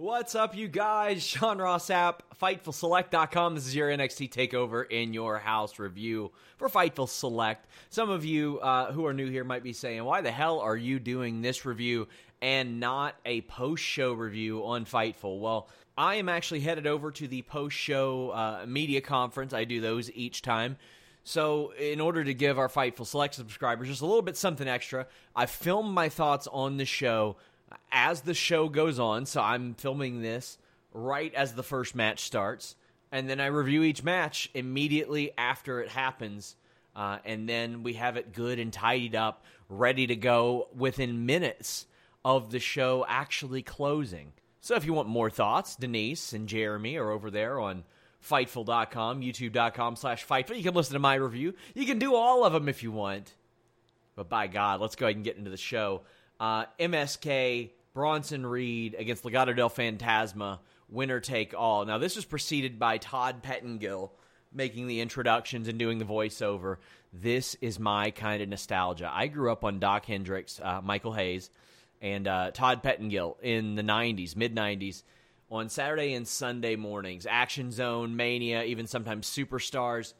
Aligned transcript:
What's 0.00 0.34
up, 0.34 0.56
you 0.56 0.66
guys? 0.66 1.22
Sean 1.22 1.58
Ross 1.58 1.90
Sapp, 1.90 2.20
FightfulSelect.com. 2.40 3.54
This 3.54 3.66
is 3.66 3.76
your 3.76 3.90
NXT 3.90 4.30
Takeover 4.30 4.90
in 4.90 5.12
your 5.12 5.38
house 5.38 5.78
review 5.78 6.32
for 6.56 6.70
Fightful 6.70 7.06
Select. 7.06 7.66
Some 7.90 8.08
of 8.08 8.24
you 8.24 8.60
uh, 8.60 8.92
who 8.92 9.04
are 9.04 9.12
new 9.12 9.28
here 9.28 9.44
might 9.44 9.62
be 9.62 9.74
saying, 9.74 10.02
why 10.02 10.22
the 10.22 10.30
hell 10.30 10.58
are 10.58 10.74
you 10.74 10.98
doing 11.00 11.42
this 11.42 11.66
review 11.66 12.08
and 12.40 12.80
not 12.80 13.14
a 13.26 13.42
post 13.42 13.82
show 13.82 14.14
review 14.14 14.64
on 14.64 14.86
Fightful? 14.86 15.38
Well, 15.38 15.68
I 15.98 16.14
am 16.14 16.30
actually 16.30 16.60
headed 16.60 16.86
over 16.86 17.10
to 17.10 17.28
the 17.28 17.42
post 17.42 17.76
show 17.76 18.30
uh, 18.30 18.64
media 18.66 19.02
conference. 19.02 19.52
I 19.52 19.64
do 19.64 19.82
those 19.82 20.10
each 20.12 20.40
time. 20.40 20.78
So, 21.24 21.72
in 21.78 22.00
order 22.00 22.24
to 22.24 22.32
give 22.32 22.58
our 22.58 22.68
Fightful 22.68 23.06
Select 23.06 23.34
subscribers 23.34 23.88
just 23.88 24.00
a 24.00 24.06
little 24.06 24.22
bit 24.22 24.38
something 24.38 24.66
extra, 24.66 25.06
I 25.36 25.44
filmed 25.44 25.92
my 25.92 26.08
thoughts 26.08 26.48
on 26.50 26.78
the 26.78 26.86
show 26.86 27.36
as 27.92 28.22
the 28.22 28.34
show 28.34 28.68
goes 28.68 28.98
on. 28.98 29.26
So, 29.26 29.40
I'm 29.40 29.74
filming 29.74 30.22
this 30.22 30.58
right 30.92 31.32
as 31.34 31.54
the 31.54 31.62
first 31.62 31.94
match 31.94 32.20
starts. 32.20 32.76
And 33.12 33.28
then 33.28 33.40
I 33.40 33.46
review 33.46 33.82
each 33.82 34.04
match 34.04 34.50
immediately 34.54 35.32
after 35.36 35.80
it 35.80 35.88
happens. 35.88 36.56
Uh, 36.94 37.18
and 37.24 37.48
then 37.48 37.82
we 37.82 37.94
have 37.94 38.16
it 38.16 38.32
good 38.32 38.58
and 38.58 38.72
tidied 38.72 39.14
up, 39.14 39.44
ready 39.68 40.06
to 40.06 40.16
go 40.16 40.68
within 40.76 41.26
minutes 41.26 41.86
of 42.24 42.50
the 42.50 42.58
show 42.58 43.04
actually 43.08 43.62
closing. 43.62 44.32
So, 44.60 44.74
if 44.74 44.84
you 44.84 44.92
want 44.92 45.08
more 45.08 45.30
thoughts, 45.30 45.76
Denise 45.76 46.32
and 46.32 46.48
Jeremy 46.48 46.96
are 46.96 47.10
over 47.10 47.30
there 47.30 47.58
on 47.58 47.84
Fightful.com, 48.28 49.22
YouTube.com 49.22 49.96
slash 49.96 50.26
Fightful. 50.26 50.56
You 50.56 50.62
can 50.62 50.74
listen 50.74 50.92
to 50.92 50.98
my 50.98 51.14
review. 51.14 51.54
You 51.74 51.86
can 51.86 51.98
do 51.98 52.14
all 52.14 52.44
of 52.44 52.52
them 52.52 52.68
if 52.68 52.82
you 52.82 52.92
want. 52.92 53.34
But 54.14 54.28
by 54.28 54.46
God, 54.46 54.80
let's 54.80 54.96
go 54.96 55.06
ahead 55.06 55.16
and 55.16 55.24
get 55.24 55.36
into 55.36 55.50
the 55.50 55.56
show. 55.56 56.02
Uh, 56.40 56.64
MSK, 56.80 57.70
Bronson 57.92 58.46
Reed 58.46 58.96
against 58.98 59.22
Legado 59.22 59.54
del 59.54 59.70
Fantasma, 59.70 60.58
winner 60.88 61.20
take 61.20 61.54
all. 61.54 61.84
Now, 61.84 61.98
this 61.98 62.16
was 62.16 62.24
preceded 62.24 62.78
by 62.78 62.98
Todd 62.98 63.42
Pettengill 63.42 64.10
making 64.52 64.86
the 64.86 65.00
introductions 65.00 65.68
and 65.68 65.78
doing 65.78 65.98
the 65.98 66.04
voiceover. 66.04 66.78
This 67.12 67.56
is 67.60 67.78
my 67.78 68.10
kind 68.10 68.42
of 68.42 68.48
nostalgia. 68.48 69.10
I 69.12 69.28
grew 69.28 69.52
up 69.52 69.64
on 69.64 69.78
Doc 69.78 70.06
Hendrix, 70.06 70.60
uh, 70.62 70.80
Michael 70.82 71.12
Hayes, 71.12 71.50
and 72.00 72.26
uh, 72.26 72.50
Todd 72.52 72.82
Pettengill 72.82 73.36
in 73.42 73.74
the 73.76 73.82
90s, 73.82 74.34
mid 74.34 74.54
90s 74.54 75.02
on 75.50 75.68
Saturday 75.68 76.14
and 76.14 76.26
Sunday 76.26 76.76
mornings. 76.76 77.26
Action 77.28 77.70
Zone, 77.70 78.16
Mania, 78.16 78.64
even 78.64 78.86
sometimes 78.86 79.28
Superstars. 79.28 80.14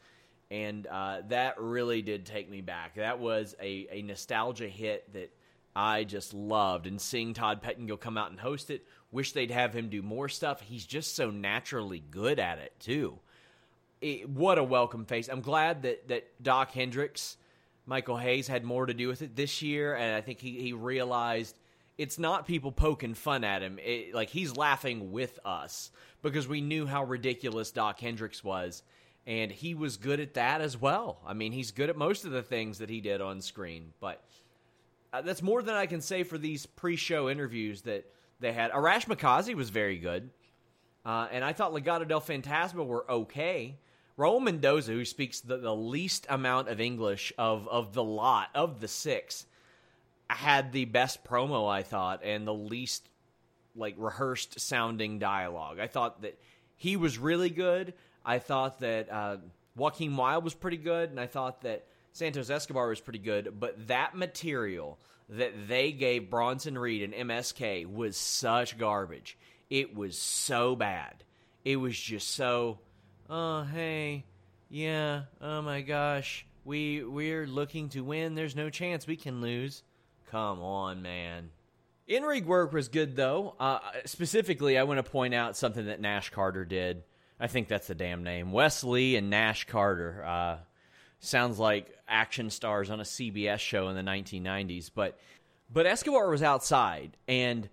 And 0.50 0.86
uh, 0.88 1.22
that 1.28 1.60
really 1.60 2.02
did 2.02 2.26
take 2.26 2.50
me 2.50 2.60
back. 2.60 2.96
That 2.96 3.20
was 3.20 3.54
a, 3.60 3.86
a 3.90 4.02
nostalgia 4.02 4.68
hit 4.68 5.12
that 5.12 5.32
I 5.74 6.04
just 6.04 6.34
loved. 6.34 6.86
And 6.86 7.00
seeing 7.00 7.34
Todd 7.34 7.62
Pettengill 7.62 7.96
come 7.96 8.18
out 8.18 8.30
and 8.30 8.40
host 8.40 8.70
it, 8.70 8.84
wish 9.10 9.32
they'd 9.32 9.50
have 9.50 9.74
him 9.74 9.88
do 9.88 10.02
more 10.02 10.28
stuff. 10.28 10.60
He's 10.60 10.86
just 10.86 11.14
so 11.14 11.30
naturally 11.30 12.02
good 12.10 12.38
at 12.38 12.58
it, 12.58 12.72
too. 12.80 13.18
It, 14.00 14.28
what 14.28 14.58
a 14.58 14.64
welcome 14.64 15.04
face. 15.04 15.28
I'm 15.28 15.42
glad 15.42 15.82
that, 15.82 16.08
that 16.08 16.42
Doc 16.42 16.72
Hendrix, 16.72 17.36
Michael 17.86 18.16
Hayes, 18.16 18.48
had 18.48 18.64
more 18.64 18.86
to 18.86 18.94
do 18.94 19.08
with 19.08 19.22
it 19.22 19.36
this 19.36 19.62
year. 19.62 19.94
And 19.94 20.14
I 20.14 20.20
think 20.20 20.40
he, 20.40 20.60
he 20.60 20.72
realized 20.72 21.54
it's 22.00 22.18
not 22.18 22.46
people 22.46 22.72
poking 22.72 23.12
fun 23.12 23.44
at 23.44 23.60
him. 23.60 23.78
It, 23.78 24.14
like 24.14 24.30
he's 24.30 24.56
laughing 24.56 25.12
with 25.12 25.38
us 25.44 25.90
because 26.22 26.48
we 26.48 26.62
knew 26.62 26.86
how 26.86 27.04
ridiculous 27.04 27.72
Doc 27.72 28.00
Hendrix 28.00 28.42
was, 28.42 28.82
and 29.26 29.52
he 29.52 29.74
was 29.74 29.98
good 29.98 30.18
at 30.18 30.32
that 30.32 30.62
as 30.62 30.80
well. 30.80 31.20
I 31.26 31.34
mean, 31.34 31.52
he's 31.52 31.72
good 31.72 31.90
at 31.90 31.98
most 31.98 32.24
of 32.24 32.30
the 32.30 32.42
things 32.42 32.78
that 32.78 32.88
he 32.88 33.02
did 33.02 33.20
on 33.20 33.42
screen, 33.42 33.92
but 34.00 34.24
uh, 35.12 35.22
that's 35.22 35.42
more 35.42 35.62
than 35.62 35.74
I 35.74 35.86
can 35.86 36.00
say 36.00 36.22
for 36.22 36.38
these 36.38 36.66
pre-show 36.66 37.28
interviews 37.28 37.82
that 37.82 38.04
they 38.40 38.52
had. 38.52 38.70
Arash 38.72 39.06
Makazi 39.06 39.54
was 39.54 39.70
very 39.70 39.98
good, 39.98 40.30
uh, 41.04 41.28
and 41.30 41.44
I 41.44 41.52
thought 41.52 41.72
Legado 41.72 42.06
del 42.06 42.20
Fantasma 42.20 42.86
were 42.86 43.10
okay. 43.10 43.78
Raul 44.18 44.42
Mendoza, 44.42 44.92
who 44.92 45.04
speaks 45.04 45.40
the, 45.40 45.56
the 45.56 45.74
least 45.74 46.26
amount 46.28 46.68
of 46.68 46.80
English 46.80 47.32
of 47.38 47.66
of 47.68 47.94
the 47.94 48.04
lot 48.04 48.48
of 48.54 48.80
the 48.80 48.88
six 48.88 49.46
had 50.28 50.72
the 50.72 50.84
best 50.84 51.24
promo 51.24 51.68
I 51.68 51.82
thought 51.82 52.24
and 52.24 52.46
the 52.46 52.54
least 52.54 53.08
like 53.74 53.94
rehearsed 53.98 54.60
sounding 54.60 55.18
dialogue. 55.18 55.80
I 55.80 55.86
thought 55.86 56.22
that 56.22 56.38
he 56.76 56.96
was 56.96 57.18
really 57.18 57.50
good. 57.50 57.94
I 58.24 58.38
thought 58.38 58.80
that 58.80 59.10
uh, 59.10 59.36
Joaquin 59.76 60.16
Wilde 60.16 60.44
was 60.44 60.54
pretty 60.54 60.76
good, 60.76 61.10
and 61.10 61.18
I 61.18 61.26
thought 61.26 61.62
that 61.62 61.84
Santos 62.12 62.50
Escobar 62.50 62.88
was 62.88 63.00
pretty 63.00 63.18
good. 63.18 63.58
But 63.58 63.88
that 63.88 64.14
material 64.14 64.98
that 65.30 65.68
they 65.68 65.92
gave 65.92 66.30
Bronson 66.30 66.76
Reed 66.76 67.02
and 67.02 67.30
MSK 67.30 67.86
was 67.86 68.16
such 68.16 68.78
garbage. 68.78 69.38
It 69.68 69.94
was 69.94 70.18
so 70.18 70.74
bad. 70.74 71.22
It 71.64 71.76
was 71.76 71.98
just 71.98 72.30
so. 72.30 72.80
Oh 73.28 73.62
hey, 73.62 74.24
yeah. 74.68 75.22
Oh 75.40 75.62
my 75.62 75.82
gosh, 75.82 76.46
we 76.64 77.04
we're 77.04 77.46
looking 77.46 77.90
to 77.90 78.00
win. 78.02 78.34
There's 78.34 78.56
no 78.56 78.70
chance 78.70 79.06
we 79.06 79.16
can 79.16 79.40
lose. 79.40 79.82
Come 80.30 80.60
on, 80.60 81.02
man. 81.02 81.50
In 82.08 82.24
work 82.44 82.72
was 82.72 82.88
good 82.88 83.14
though. 83.14 83.54
Uh, 83.60 83.78
specifically, 84.04 84.76
I 84.76 84.82
want 84.82 85.04
to 85.04 85.08
point 85.08 85.32
out 85.32 85.56
something 85.56 85.86
that 85.86 86.00
Nash 86.00 86.30
Carter 86.30 86.64
did. 86.64 87.04
I 87.38 87.46
think 87.46 87.68
that's 87.68 87.86
the 87.86 87.94
damn 87.94 88.24
name. 88.24 88.50
Wesley 88.50 89.14
and 89.14 89.30
Nash 89.30 89.64
Carter. 89.64 90.24
Uh, 90.24 90.56
sounds 91.20 91.58
like 91.58 91.96
action 92.10 92.50
stars 92.50 92.90
on 92.90 93.00
a 93.00 93.04
CBS 93.04 93.58
show 93.60 93.88
in 93.88 93.96
the 93.96 94.02
1990s. 94.02 94.90
But 94.94 95.18
but 95.72 95.86
Escobar 95.86 96.28
was 96.28 96.42
outside, 96.42 97.16
and 97.28 97.68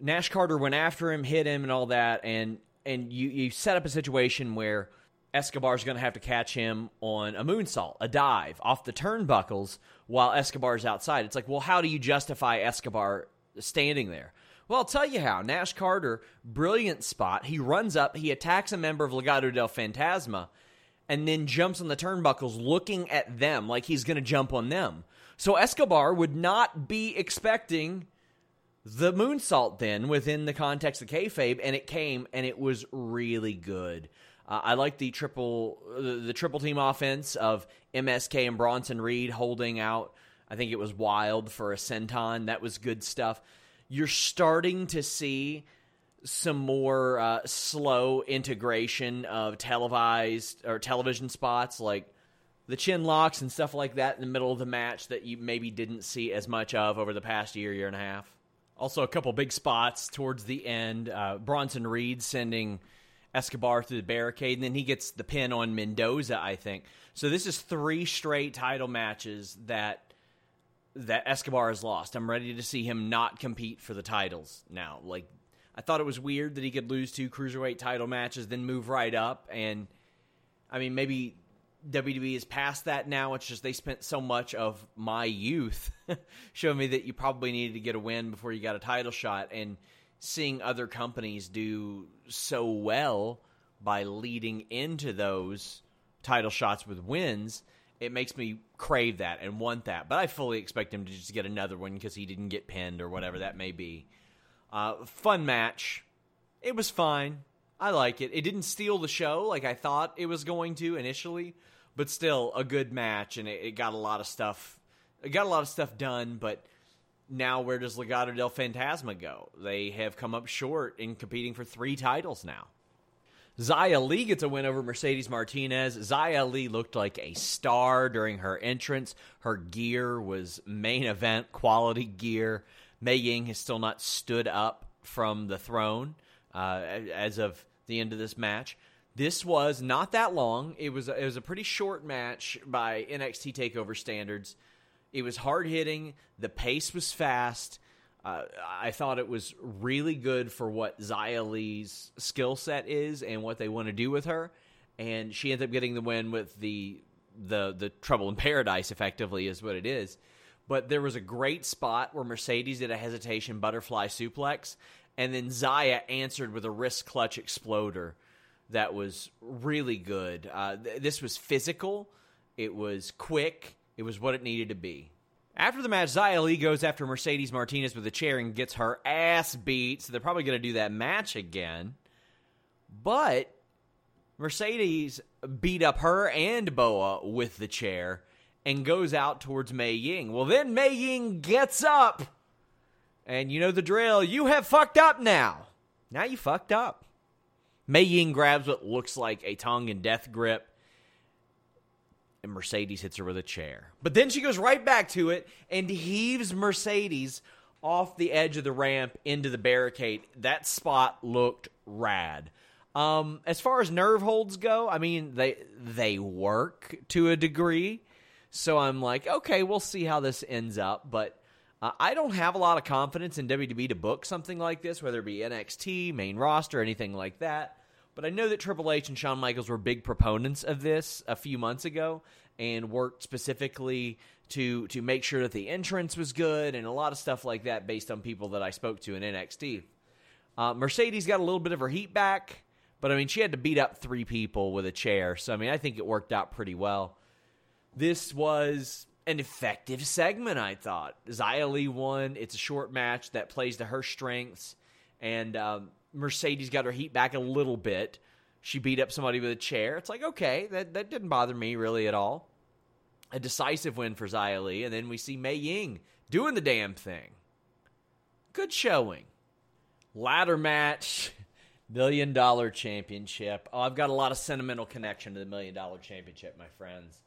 Nash 0.00 0.28
Carter 0.28 0.58
went 0.58 0.74
after 0.74 1.10
him, 1.10 1.24
hit 1.24 1.46
him, 1.46 1.62
and 1.62 1.72
all 1.72 1.86
that. 1.86 2.24
And 2.24 2.58
and 2.84 3.12
you 3.12 3.28
you 3.28 3.50
set 3.50 3.76
up 3.76 3.84
a 3.84 3.90
situation 3.90 4.54
where 4.54 4.90
Escobar's 5.32 5.82
going 5.82 5.96
to 5.96 6.00
have 6.00 6.12
to 6.12 6.20
catch 6.20 6.54
him 6.54 6.90
on 7.00 7.34
a 7.34 7.44
moonsault, 7.44 7.96
a 8.00 8.06
dive 8.06 8.60
off 8.62 8.84
the 8.84 8.92
turnbuckles 8.92 9.78
while 10.06 10.32
Escobar's 10.32 10.86
outside. 10.86 11.24
It's 11.24 11.34
like, 11.34 11.48
well, 11.48 11.60
how 11.60 11.80
do 11.80 11.88
you 11.88 11.98
justify 11.98 12.58
Escobar 12.58 13.26
standing 13.58 14.10
there? 14.10 14.32
Well, 14.68 14.78
I'll 14.78 14.84
tell 14.84 15.04
you 15.04 15.20
how. 15.20 15.42
Nash 15.42 15.72
Carter, 15.74 16.22
brilliant 16.44 17.02
spot. 17.04 17.46
He 17.46 17.58
runs 17.58 17.96
up, 17.96 18.16
he 18.16 18.30
attacks 18.30 18.72
a 18.72 18.76
member 18.76 19.04
of 19.04 19.12
Legado 19.12 19.52
del 19.52 19.68
Fantasma, 19.68 20.48
and 21.08 21.28
then 21.28 21.46
jumps 21.46 21.80
on 21.80 21.88
the 21.88 21.96
turnbuckles 21.96 22.60
looking 22.60 23.10
at 23.10 23.38
them 23.38 23.68
like 23.68 23.84
he's 23.86 24.04
going 24.04 24.16
to 24.16 24.22
jump 24.22 24.52
on 24.52 24.68
them. 24.68 25.04
So 25.36 25.56
Escobar 25.56 26.14
would 26.14 26.34
not 26.34 26.88
be 26.88 27.16
expecting 27.16 28.06
the 28.84 29.12
moonsault 29.12 29.78
then 29.78 30.08
within 30.08 30.44
the 30.44 30.52
context 30.52 31.02
of 31.02 31.08
kayfabe, 31.08 31.60
and 31.62 31.74
it 31.74 31.86
came 31.86 32.26
and 32.32 32.44
it 32.44 32.58
was 32.58 32.84
really 32.92 33.54
good. 33.54 34.08
Uh, 34.46 34.60
I 34.62 34.74
like 34.74 34.98
the 34.98 35.10
triple 35.10 35.82
the, 35.96 36.16
the 36.16 36.32
triple 36.32 36.60
team 36.60 36.76
offense 36.76 37.34
of 37.34 37.66
MSK 37.94 38.46
and 38.46 38.58
Bronson 38.58 39.00
Reed 39.00 39.30
holding 39.30 39.80
out. 39.80 40.12
I 40.48 40.56
think 40.56 40.70
it 40.70 40.78
was 40.78 40.92
Wilde 40.92 41.50
for 41.50 41.72
a 41.72 41.76
senton. 41.76 42.46
That 42.46 42.60
was 42.60 42.76
good 42.78 43.02
stuff. 43.02 43.40
You're 43.88 44.06
starting 44.06 44.86
to 44.88 45.02
see 45.02 45.64
some 46.24 46.56
more 46.56 47.18
uh, 47.18 47.40
slow 47.44 48.22
integration 48.22 49.24
of 49.26 49.58
televised 49.58 50.64
or 50.64 50.78
television 50.78 51.28
spots 51.28 51.80
like 51.80 52.06
the 52.66 52.76
chin 52.76 53.04
locks 53.04 53.42
and 53.42 53.52
stuff 53.52 53.74
like 53.74 53.96
that 53.96 54.16
in 54.16 54.22
the 54.22 54.26
middle 54.26 54.50
of 54.50 54.58
the 54.58 54.66
match 54.66 55.08
that 55.08 55.24
you 55.24 55.36
maybe 55.36 55.70
didn't 55.70 56.02
see 56.02 56.32
as 56.32 56.48
much 56.48 56.74
of 56.74 56.98
over 56.98 57.12
the 57.12 57.20
past 57.20 57.56
year, 57.56 57.72
year 57.72 57.86
and 57.86 57.96
a 57.96 57.98
half. 57.98 58.30
Also, 58.76 59.02
a 59.02 59.08
couple 59.08 59.32
big 59.32 59.52
spots 59.52 60.08
towards 60.08 60.44
the 60.44 60.66
end. 60.66 61.08
Uh, 61.08 61.38
Bronson 61.38 61.86
Reed 61.86 62.22
sending 62.22 62.80
Escobar 63.34 63.82
through 63.82 63.98
the 63.98 64.02
barricade, 64.02 64.58
and 64.58 64.64
then 64.64 64.74
he 64.74 64.82
gets 64.82 65.12
the 65.12 65.24
pin 65.24 65.52
on 65.52 65.74
Mendoza, 65.74 66.40
I 66.40 66.56
think. 66.56 66.84
So 67.12 67.28
this 67.28 67.46
is 67.46 67.60
three 67.60 68.04
straight 68.04 68.54
title 68.54 68.88
matches 68.88 69.56
that 69.66 70.00
that 70.96 71.24
Escobar 71.26 71.68
has 71.68 71.82
lost. 71.82 72.14
I'm 72.14 72.30
ready 72.30 72.54
to 72.54 72.62
see 72.62 72.84
him 72.84 73.10
not 73.10 73.40
compete 73.40 73.80
for 73.80 73.94
the 73.94 74.02
titles 74.02 74.62
now. 74.70 75.00
Like 75.02 75.28
I 75.74 75.80
thought 75.80 76.00
it 76.00 76.04
was 76.04 76.20
weird 76.20 76.54
that 76.54 76.64
he 76.64 76.70
could 76.70 76.90
lose 76.90 77.12
two 77.12 77.28
cruiserweight 77.28 77.78
title 77.78 78.06
matches, 78.06 78.46
then 78.46 78.64
move 78.64 78.88
right 78.88 79.14
up. 79.14 79.48
And 79.50 79.88
I 80.70 80.78
mean, 80.78 80.94
maybe 80.94 81.36
WWE 81.90 82.36
is 82.36 82.44
past 82.44 82.86
that 82.86 83.08
now. 83.08 83.34
It's 83.34 83.46
just 83.46 83.62
they 83.62 83.72
spent 83.72 84.04
so 84.04 84.20
much 84.20 84.54
of 84.54 84.84
my 84.96 85.24
youth 85.24 85.90
showing 86.52 86.78
me 86.78 86.88
that 86.88 87.04
you 87.04 87.12
probably 87.12 87.52
needed 87.52 87.74
to 87.74 87.80
get 87.80 87.96
a 87.96 87.98
win 87.98 88.30
before 88.30 88.52
you 88.52 88.60
got 88.60 88.76
a 88.76 88.80
title 88.80 89.12
shot. 89.12 89.48
And 89.52 89.76
seeing 90.20 90.62
other 90.62 90.86
companies 90.86 91.48
do 91.48 92.06
so 92.28 92.70
well 92.70 93.40
by 93.80 94.04
leading 94.04 94.62
into 94.70 95.12
those 95.12 95.82
title 96.22 96.50
shots 96.50 96.86
with 96.86 97.02
wins, 97.02 97.62
it 98.00 98.12
makes 98.12 98.36
me 98.36 98.60
crave 98.78 99.18
that 99.18 99.40
and 99.42 99.60
want 99.60 99.84
that. 99.86 100.08
But 100.08 100.18
I 100.18 100.26
fully 100.26 100.58
expect 100.58 100.94
him 100.94 101.04
to 101.04 101.12
just 101.12 101.34
get 101.34 101.46
another 101.46 101.76
one 101.76 101.94
because 101.94 102.14
he 102.14 102.26
didn't 102.26 102.48
get 102.48 102.66
pinned 102.66 103.02
or 103.02 103.08
whatever 103.08 103.40
that 103.40 103.56
may 103.56 103.72
be. 103.72 104.06
Uh, 104.74 105.04
fun 105.06 105.46
match. 105.46 106.04
It 106.60 106.74
was 106.74 106.90
fine. 106.90 107.44
I 107.78 107.90
like 107.90 108.20
it. 108.20 108.32
It 108.34 108.42
didn't 108.42 108.62
steal 108.62 108.98
the 108.98 109.06
show 109.06 109.44
like 109.44 109.64
I 109.64 109.74
thought 109.74 110.14
it 110.16 110.26
was 110.26 110.42
going 110.42 110.74
to 110.76 110.96
initially, 110.96 111.54
but 111.94 112.10
still 112.10 112.52
a 112.56 112.64
good 112.64 112.92
match, 112.92 113.36
and 113.36 113.46
it, 113.48 113.60
it 113.62 113.70
got 113.76 113.94
a 113.94 113.96
lot 113.96 114.18
of 114.18 114.26
stuff. 114.26 114.80
It 115.22 115.28
got 115.28 115.46
a 115.46 115.48
lot 115.48 115.62
of 115.62 115.68
stuff 115.68 115.96
done, 115.96 116.38
but 116.40 116.64
now 117.30 117.60
where 117.60 117.78
does 117.78 117.96
Legado 117.96 118.36
del 118.36 118.50
Fantasma 118.50 119.18
go? 119.18 119.50
They 119.56 119.90
have 119.90 120.16
come 120.16 120.34
up 120.34 120.48
short 120.48 120.98
in 120.98 121.14
competing 121.14 121.54
for 121.54 121.62
three 121.62 121.94
titles 121.94 122.44
now. 122.44 122.66
Xia 123.56 124.04
Li 124.04 124.24
gets 124.24 124.42
a 124.42 124.48
win 124.48 124.66
over 124.66 124.82
Mercedes 124.82 125.30
Martinez. 125.30 125.96
Xia 125.96 126.50
Li 126.50 126.66
looked 126.66 126.96
like 126.96 127.20
a 127.20 127.34
star 127.34 128.08
during 128.08 128.38
her 128.38 128.58
entrance. 128.58 129.14
Her 129.40 129.56
gear 129.56 130.20
was 130.20 130.60
main 130.66 131.04
event 131.04 131.52
quality 131.52 132.04
gear. 132.04 132.64
Mei 133.04 133.16
Ying 133.16 133.46
has 133.46 133.58
still 133.58 133.78
not 133.78 134.00
stood 134.00 134.48
up 134.48 134.86
from 135.02 135.46
the 135.46 135.58
throne 135.58 136.14
uh, 136.54 136.80
as 137.14 137.38
of 137.38 137.62
the 137.86 138.00
end 138.00 138.14
of 138.14 138.18
this 138.18 138.38
match. 138.38 138.78
This 139.14 139.44
was 139.44 139.82
not 139.82 140.12
that 140.12 140.34
long. 140.34 140.74
It 140.78 140.88
was 140.88 141.08
it 141.08 141.22
was 141.22 141.36
a 141.36 141.42
pretty 141.42 141.62
short 141.62 142.04
match 142.04 142.58
by 142.66 143.06
NXT 143.08 143.54
Takeover 143.54 143.96
standards. 143.96 144.56
It 145.12 145.22
was 145.22 145.36
hard 145.36 145.66
hitting. 145.66 146.14
The 146.38 146.48
pace 146.48 146.94
was 146.94 147.12
fast. 147.12 147.78
Uh, 148.24 148.44
I 148.80 148.90
thought 148.90 149.18
it 149.18 149.28
was 149.28 149.54
really 149.60 150.14
good 150.14 150.50
for 150.50 150.68
what 150.68 150.98
Xia 150.98 151.48
Li's 151.48 152.10
skill 152.16 152.56
set 152.56 152.88
is 152.88 153.22
and 153.22 153.42
what 153.42 153.58
they 153.58 153.68
want 153.68 153.86
to 153.86 153.92
do 153.92 154.10
with 154.10 154.24
her. 154.24 154.50
And 154.98 155.34
she 155.34 155.52
ends 155.52 155.62
up 155.62 155.70
getting 155.70 155.94
the 155.94 156.00
win 156.00 156.30
with 156.30 156.58
the 156.58 157.02
the 157.46 157.74
the 157.76 157.90
trouble 157.90 158.30
in 158.30 158.36
paradise. 158.36 158.90
Effectively, 158.90 159.46
is 159.46 159.62
what 159.62 159.76
it 159.76 159.84
is. 159.84 160.16
But 160.66 160.88
there 160.88 161.02
was 161.02 161.14
a 161.14 161.20
great 161.20 161.66
spot 161.66 162.14
where 162.14 162.24
Mercedes 162.24 162.78
did 162.78 162.90
a 162.90 162.96
hesitation 162.96 163.58
butterfly 163.58 164.06
suplex, 164.06 164.76
and 165.16 165.34
then 165.34 165.48
Xia 165.48 166.00
answered 166.08 166.52
with 166.52 166.64
a 166.64 166.70
wrist 166.70 167.04
clutch 167.06 167.38
exploder 167.38 168.16
that 168.70 168.94
was 168.94 169.30
really 169.40 169.96
good. 169.96 170.50
Uh, 170.52 170.76
th- 170.76 171.02
this 171.02 171.20
was 171.20 171.36
physical. 171.36 172.08
It 172.56 172.74
was 172.74 173.10
quick. 173.10 173.76
It 173.96 174.02
was 174.02 174.20
what 174.20 174.34
it 174.34 174.42
needed 174.42 174.70
to 174.70 174.74
be. 174.74 175.10
After 175.56 175.82
the 175.82 175.88
match, 175.88 176.08
Xia 176.08 176.42
Li 176.42 176.56
goes 176.56 176.82
after 176.82 177.06
Mercedes 177.06 177.52
Martinez 177.52 177.94
with 177.94 178.06
a 178.06 178.10
chair 178.10 178.38
and 178.38 178.54
gets 178.54 178.74
her 178.74 178.98
ass 179.04 179.54
beat, 179.54 180.02
so 180.02 180.12
they're 180.12 180.20
probably 180.20 180.42
going 180.42 180.60
to 180.60 180.68
do 180.68 180.74
that 180.74 180.90
match 180.90 181.36
again. 181.36 181.94
But 183.02 183.54
Mercedes 184.36 185.20
beat 185.60 185.82
up 185.82 185.98
her 185.98 186.28
and 186.30 186.74
Boa 186.74 187.24
with 187.24 187.56
the 187.58 187.68
chair 187.68 188.24
and 188.64 188.84
goes 188.84 189.12
out 189.14 189.40
towards 189.40 189.72
Mei 189.72 189.92
Ying. 189.92 190.32
Well, 190.32 190.44
then 190.44 190.74
Mei 190.74 190.94
Ying 190.94 191.40
gets 191.40 191.84
up. 191.84 192.22
And 193.26 193.50
you 193.50 193.60
know 193.60 193.70
the 193.70 193.82
drill. 193.82 194.22
You 194.22 194.46
have 194.46 194.66
fucked 194.66 194.98
up 194.98 195.20
now. 195.20 195.68
Now 196.10 196.24
you 196.24 196.36
fucked 196.36 196.72
up. 196.72 197.04
Mei 197.86 198.02
Ying 198.02 198.32
grabs 198.32 198.68
what 198.68 198.84
looks 198.84 199.16
like 199.16 199.40
a 199.44 199.54
Tongan 199.54 200.00
death 200.00 200.30
grip 200.30 200.68
and 202.44 202.52
Mercedes 202.52 203.00
hits 203.00 203.16
her 203.16 203.24
with 203.24 203.38
a 203.38 203.42
chair. 203.42 203.88
But 204.02 204.14
then 204.14 204.28
she 204.28 204.42
goes 204.42 204.58
right 204.58 204.84
back 204.84 205.08
to 205.10 205.30
it 205.30 205.48
and 205.70 205.88
heaves 205.88 206.54
Mercedes 206.54 207.40
off 207.82 208.16
the 208.16 208.32
edge 208.32 208.56
of 208.56 208.64
the 208.64 208.72
ramp 208.72 209.18
into 209.24 209.48
the 209.48 209.58
barricade. 209.58 210.22
That 210.36 210.66
spot 210.66 211.18
looked 211.22 211.68
rad. 211.86 212.50
Um, 212.94 213.40
as 213.46 213.60
far 213.60 213.80
as 213.80 213.90
nerve 213.90 214.22
holds 214.22 214.58
go, 214.58 214.88
I 214.88 214.98
mean 214.98 215.34
they 215.34 215.56
they 215.82 216.18
work 216.18 216.94
to 217.08 217.30
a 217.30 217.36
degree. 217.36 218.02
So 218.56 218.78
I'm 218.78 219.02
like, 219.02 219.26
okay, 219.26 219.64
we'll 219.64 219.80
see 219.80 220.04
how 220.04 220.20
this 220.20 220.44
ends 220.48 220.78
up. 220.78 221.10
But 221.10 221.36
uh, 221.82 221.90
I 221.98 222.14
don't 222.14 222.34
have 222.34 222.54
a 222.54 222.58
lot 222.58 222.78
of 222.78 222.84
confidence 222.84 223.36
in 223.36 223.48
WWE 223.48 223.88
to 223.88 223.96
book 223.96 224.24
something 224.24 224.60
like 224.60 224.80
this, 224.80 225.02
whether 225.02 225.18
it 225.18 225.24
be 225.24 225.38
NXT, 225.38 226.14
main 226.14 226.36
roster, 226.36 226.80
anything 226.80 227.14
like 227.14 227.40
that. 227.40 227.78
But 228.14 228.24
I 228.24 228.30
know 228.30 228.48
that 228.48 228.60
Triple 228.60 228.92
H 228.92 229.08
and 229.08 229.18
Shawn 229.18 229.38
Michaels 229.38 229.68
were 229.68 229.76
big 229.76 230.04
proponents 230.04 230.62
of 230.62 230.82
this 230.82 231.20
a 231.26 231.34
few 231.34 231.58
months 231.58 231.84
ago 231.84 232.22
and 232.56 232.90
worked 232.90 233.24
specifically 233.24 234.18
to 234.50 234.86
to 234.86 235.02
make 235.02 235.24
sure 235.24 235.42
that 235.42 235.50
the 235.50 235.68
entrance 235.68 236.16
was 236.16 236.32
good 236.32 236.76
and 236.76 236.86
a 236.86 236.92
lot 236.92 237.10
of 237.10 237.18
stuff 237.18 237.44
like 237.44 237.64
that 237.64 237.88
based 237.88 238.08
on 238.08 238.20
people 238.20 238.50
that 238.50 238.62
I 238.62 238.70
spoke 238.70 239.00
to 239.00 239.16
in 239.16 239.22
NXT. 239.24 239.82
Uh, 240.56 240.74
Mercedes 240.74 241.26
got 241.26 241.40
a 241.40 241.42
little 241.42 241.58
bit 241.58 241.72
of 241.72 241.80
her 241.80 241.88
heat 241.88 242.14
back, 242.14 242.62
but 243.00 243.10
I 243.10 243.16
mean 243.16 243.26
she 243.26 243.40
had 243.40 243.50
to 243.50 243.58
beat 243.58 243.78
up 243.78 243.98
three 243.98 244.24
people 244.24 244.72
with 244.72 244.86
a 244.86 244.92
chair, 244.92 245.34
so 245.34 245.52
I 245.52 245.56
mean 245.56 245.70
I 245.70 245.76
think 245.76 245.98
it 245.98 246.06
worked 246.06 246.32
out 246.32 246.52
pretty 246.52 246.76
well. 246.76 247.18
This 247.96 248.34
was 248.34 249.06
an 249.26 249.40
effective 249.40 250.04
segment, 250.06 250.58
I 250.58 250.74
thought. 250.74 251.16
Xia 251.26 251.70
Li 251.70 251.88
won. 251.88 252.36
It's 252.38 252.54
a 252.54 252.58
short 252.58 252.92
match 252.92 253.30
that 253.32 253.48
plays 253.48 253.78
to 253.78 253.84
her 253.84 254.02
strengths, 254.02 254.76
and 255.20 255.56
um, 255.56 255.90
Mercedes 256.12 256.70
got 256.70 256.84
her 256.84 256.92
heat 256.92 257.12
back 257.12 257.34
a 257.34 257.38
little 257.38 257.76
bit. 257.76 258.18
She 258.60 258.78
beat 258.78 259.00
up 259.00 259.12
somebody 259.12 259.40
with 259.40 259.50
a 259.50 259.56
chair. 259.56 259.96
It's 259.96 260.08
like, 260.08 260.22
okay, 260.22 260.68
that, 260.70 260.94
that 260.94 261.10
didn't 261.10 261.28
bother 261.28 261.54
me 261.54 261.76
really 261.76 262.08
at 262.08 262.14
all. 262.14 262.48
A 263.32 263.40
decisive 263.40 263.96
win 263.96 264.14
for 264.14 264.26
Xia 264.26 264.62
Li, 264.64 264.84
and 264.84 264.92
then 264.92 265.08
we 265.08 265.16
see 265.16 265.36
Mei 265.36 265.54
Ying 265.54 266.00
doing 266.30 266.54
the 266.54 266.60
damn 266.60 266.94
thing. 266.94 267.30
Good 268.52 268.72
showing. 268.72 269.24
Ladder 270.14 270.56
match, 270.56 271.32
million 271.88 272.32
dollar 272.32 272.70
championship. 272.70 273.68
Oh, 273.72 273.80
I've 273.80 273.96
got 273.96 274.10
a 274.10 274.14
lot 274.14 274.32
of 274.32 274.38
sentimental 274.38 274.86
connection 274.86 275.34
to 275.34 275.40
the 275.40 275.46
million 275.46 275.74
dollar 275.74 275.98
championship, 275.98 276.56
my 276.58 276.68
friends. 276.78 277.20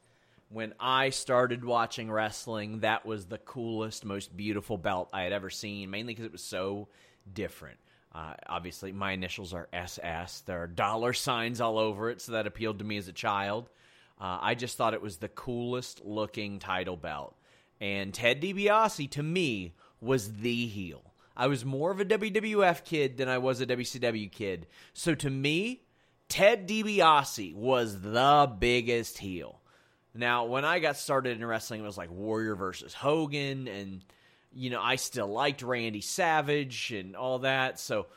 When 0.50 0.74
I 0.80 1.10
started 1.10 1.66
watching 1.66 2.10
wrestling, 2.10 2.80
that 2.80 3.06
was 3.06 3.26
the 3.26 3.38
coolest, 3.38 4.06
most 4.06 4.36
beautiful 4.36 4.78
belt 4.78 5.10
I 5.12 5.24
had 5.24 5.34
ever 5.34 5.50
seen, 5.50 5.90
mainly 5.90 6.14
because 6.14 6.26
it 6.26 6.32
was 6.32 6.44
so 6.44 6.88
different. 7.34 7.78
Uh, 8.16 8.34
obviously, 8.48 8.92
my 8.92 9.12
initials 9.12 9.54
are 9.54 9.68
SS. 9.74 10.42
There 10.42 10.64
are 10.64 10.68
dollar 10.68 11.14
signs 11.14 11.60
all 11.60 11.78
over 11.78 12.10
it, 12.10 12.22
so 12.22 12.32
that 12.32 12.48
appealed 12.48 12.80
to 12.80 12.86
me 12.86 12.98
as 12.98 13.08
a 13.08 13.14
child. 13.14 13.70
Uh, 14.20 14.40
I 14.42 14.56
just 14.56 14.78
thought 14.78 14.94
it 14.94 15.02
was 15.02 15.18
the 15.18 15.28
coolest 15.28 16.04
looking 16.06 16.60
title 16.60 16.98
belt. 16.98 17.36
And 17.80 18.14
Ted 18.14 18.42
DiBiase, 18.42 19.12
to 19.12 19.24
me, 19.24 19.74
was 20.02 20.38
the 20.38 20.66
heel. 20.68 21.14
I 21.36 21.48
was 21.48 21.64
more 21.64 21.92
of 21.92 22.00
a 22.00 22.06
WWF 22.06 22.84
kid 22.84 23.18
than 23.18 23.30
I 23.30 23.38
was 23.38 23.62
a 23.62 23.68
WCW 23.68 24.32
kid. 24.32 24.66
So 24.94 25.14
to 25.14 25.30
me, 25.30 25.84
Ted 26.30 26.68
DiBiase 26.68 27.54
was 27.54 28.02
the 28.02 28.52
biggest 28.60 29.20
heel. 29.20 29.62
Now, 30.18 30.46
when 30.46 30.66
I 30.66 30.80
got 30.80 30.98
started 30.98 31.38
in 31.38 31.46
wrestling, 31.46 31.82
it 31.82 31.86
was 31.86 31.98
like 31.98 32.12
Warrior 32.12 32.56
versus 32.56 32.94
Hogan, 32.94 33.68
and 33.68 34.04
you 34.54 34.70
know, 34.70 34.82
I 34.82 34.96
still 34.96 35.28
liked 35.28 35.62
Randy 35.62 36.02
Savage 36.02 36.92
and 36.92 37.16
all 37.16 37.40
that. 37.40 37.80
So 37.80 38.08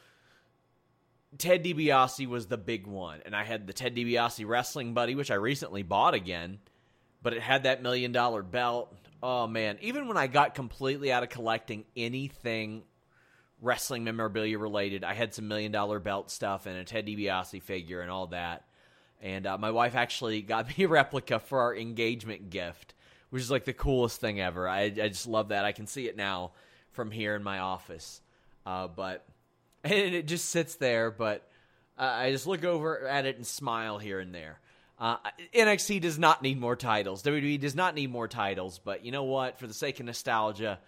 Ted 1.36 1.64
DiBiase 1.64 2.26
was 2.26 2.46
the 2.46 2.56
big 2.56 2.86
one, 2.86 3.20
and 3.24 3.36
I 3.36 3.44
had 3.44 3.66
the 3.66 3.72
Ted 3.72 3.94
DiBiase 3.94 4.46
wrestling 4.46 4.94
buddy, 4.94 5.14
which 5.14 5.30
I 5.30 5.34
recently 5.34 5.82
bought 5.82 6.14
again, 6.14 6.58
but 7.22 7.34
it 7.34 7.42
had 7.42 7.64
that 7.64 7.82
million 7.82 8.12
dollar 8.12 8.42
belt. 8.42 8.94
Oh 9.22 9.46
man, 9.46 9.78
even 9.82 10.08
when 10.08 10.16
I 10.16 10.26
got 10.26 10.54
completely 10.54 11.12
out 11.12 11.22
of 11.22 11.28
collecting 11.28 11.84
anything 11.96 12.84
wrestling 13.60 14.04
memorabilia 14.04 14.58
related. 14.58 15.04
I 15.04 15.14
had 15.14 15.34
some 15.34 15.48
million 15.48 15.72
dollar 15.72 15.98
belt 15.98 16.30
stuff 16.30 16.66
and 16.66 16.76
a 16.76 16.84
Ted 16.84 17.06
DiBiase 17.06 17.62
figure 17.62 18.00
and 18.00 18.10
all 18.10 18.28
that. 18.28 18.64
And 19.20 19.46
uh, 19.46 19.58
my 19.58 19.70
wife 19.70 19.94
actually 19.94 20.42
got 20.42 20.76
me 20.76 20.84
a 20.84 20.88
replica 20.88 21.38
for 21.38 21.60
our 21.60 21.76
engagement 21.76 22.50
gift, 22.50 22.94
which 23.30 23.42
is 23.42 23.50
like 23.50 23.64
the 23.64 23.72
coolest 23.72 24.20
thing 24.20 24.40
ever. 24.40 24.68
I, 24.68 24.82
I 24.82 25.08
just 25.08 25.26
love 25.26 25.48
that. 25.48 25.64
I 25.64 25.72
can 25.72 25.86
see 25.86 26.06
it 26.08 26.16
now 26.16 26.52
from 26.92 27.10
here 27.10 27.34
in 27.34 27.42
my 27.42 27.58
office. 27.58 28.20
Uh, 28.66 28.88
but 28.88 29.24
and 29.84 29.92
it 29.92 30.26
just 30.26 30.48
sits 30.50 30.76
there. 30.76 31.10
But 31.10 31.48
uh, 31.98 32.02
I 32.02 32.30
just 32.30 32.46
look 32.46 32.64
over 32.64 33.06
at 33.06 33.26
it 33.26 33.36
and 33.36 33.46
smile 33.46 33.98
here 33.98 34.20
and 34.20 34.34
there. 34.34 34.58
Uh, 34.98 35.16
NXT 35.54 36.02
does 36.02 36.18
not 36.18 36.42
need 36.42 36.60
more 36.60 36.76
titles. 36.76 37.22
WWE 37.22 37.58
does 37.58 37.74
not 37.74 37.94
need 37.94 38.10
more 38.10 38.28
titles. 38.28 38.78
But 38.78 39.04
you 39.04 39.12
know 39.12 39.24
what? 39.24 39.58
For 39.58 39.66
the 39.66 39.74
sake 39.74 39.98
of 40.00 40.06
nostalgia, 40.06 40.78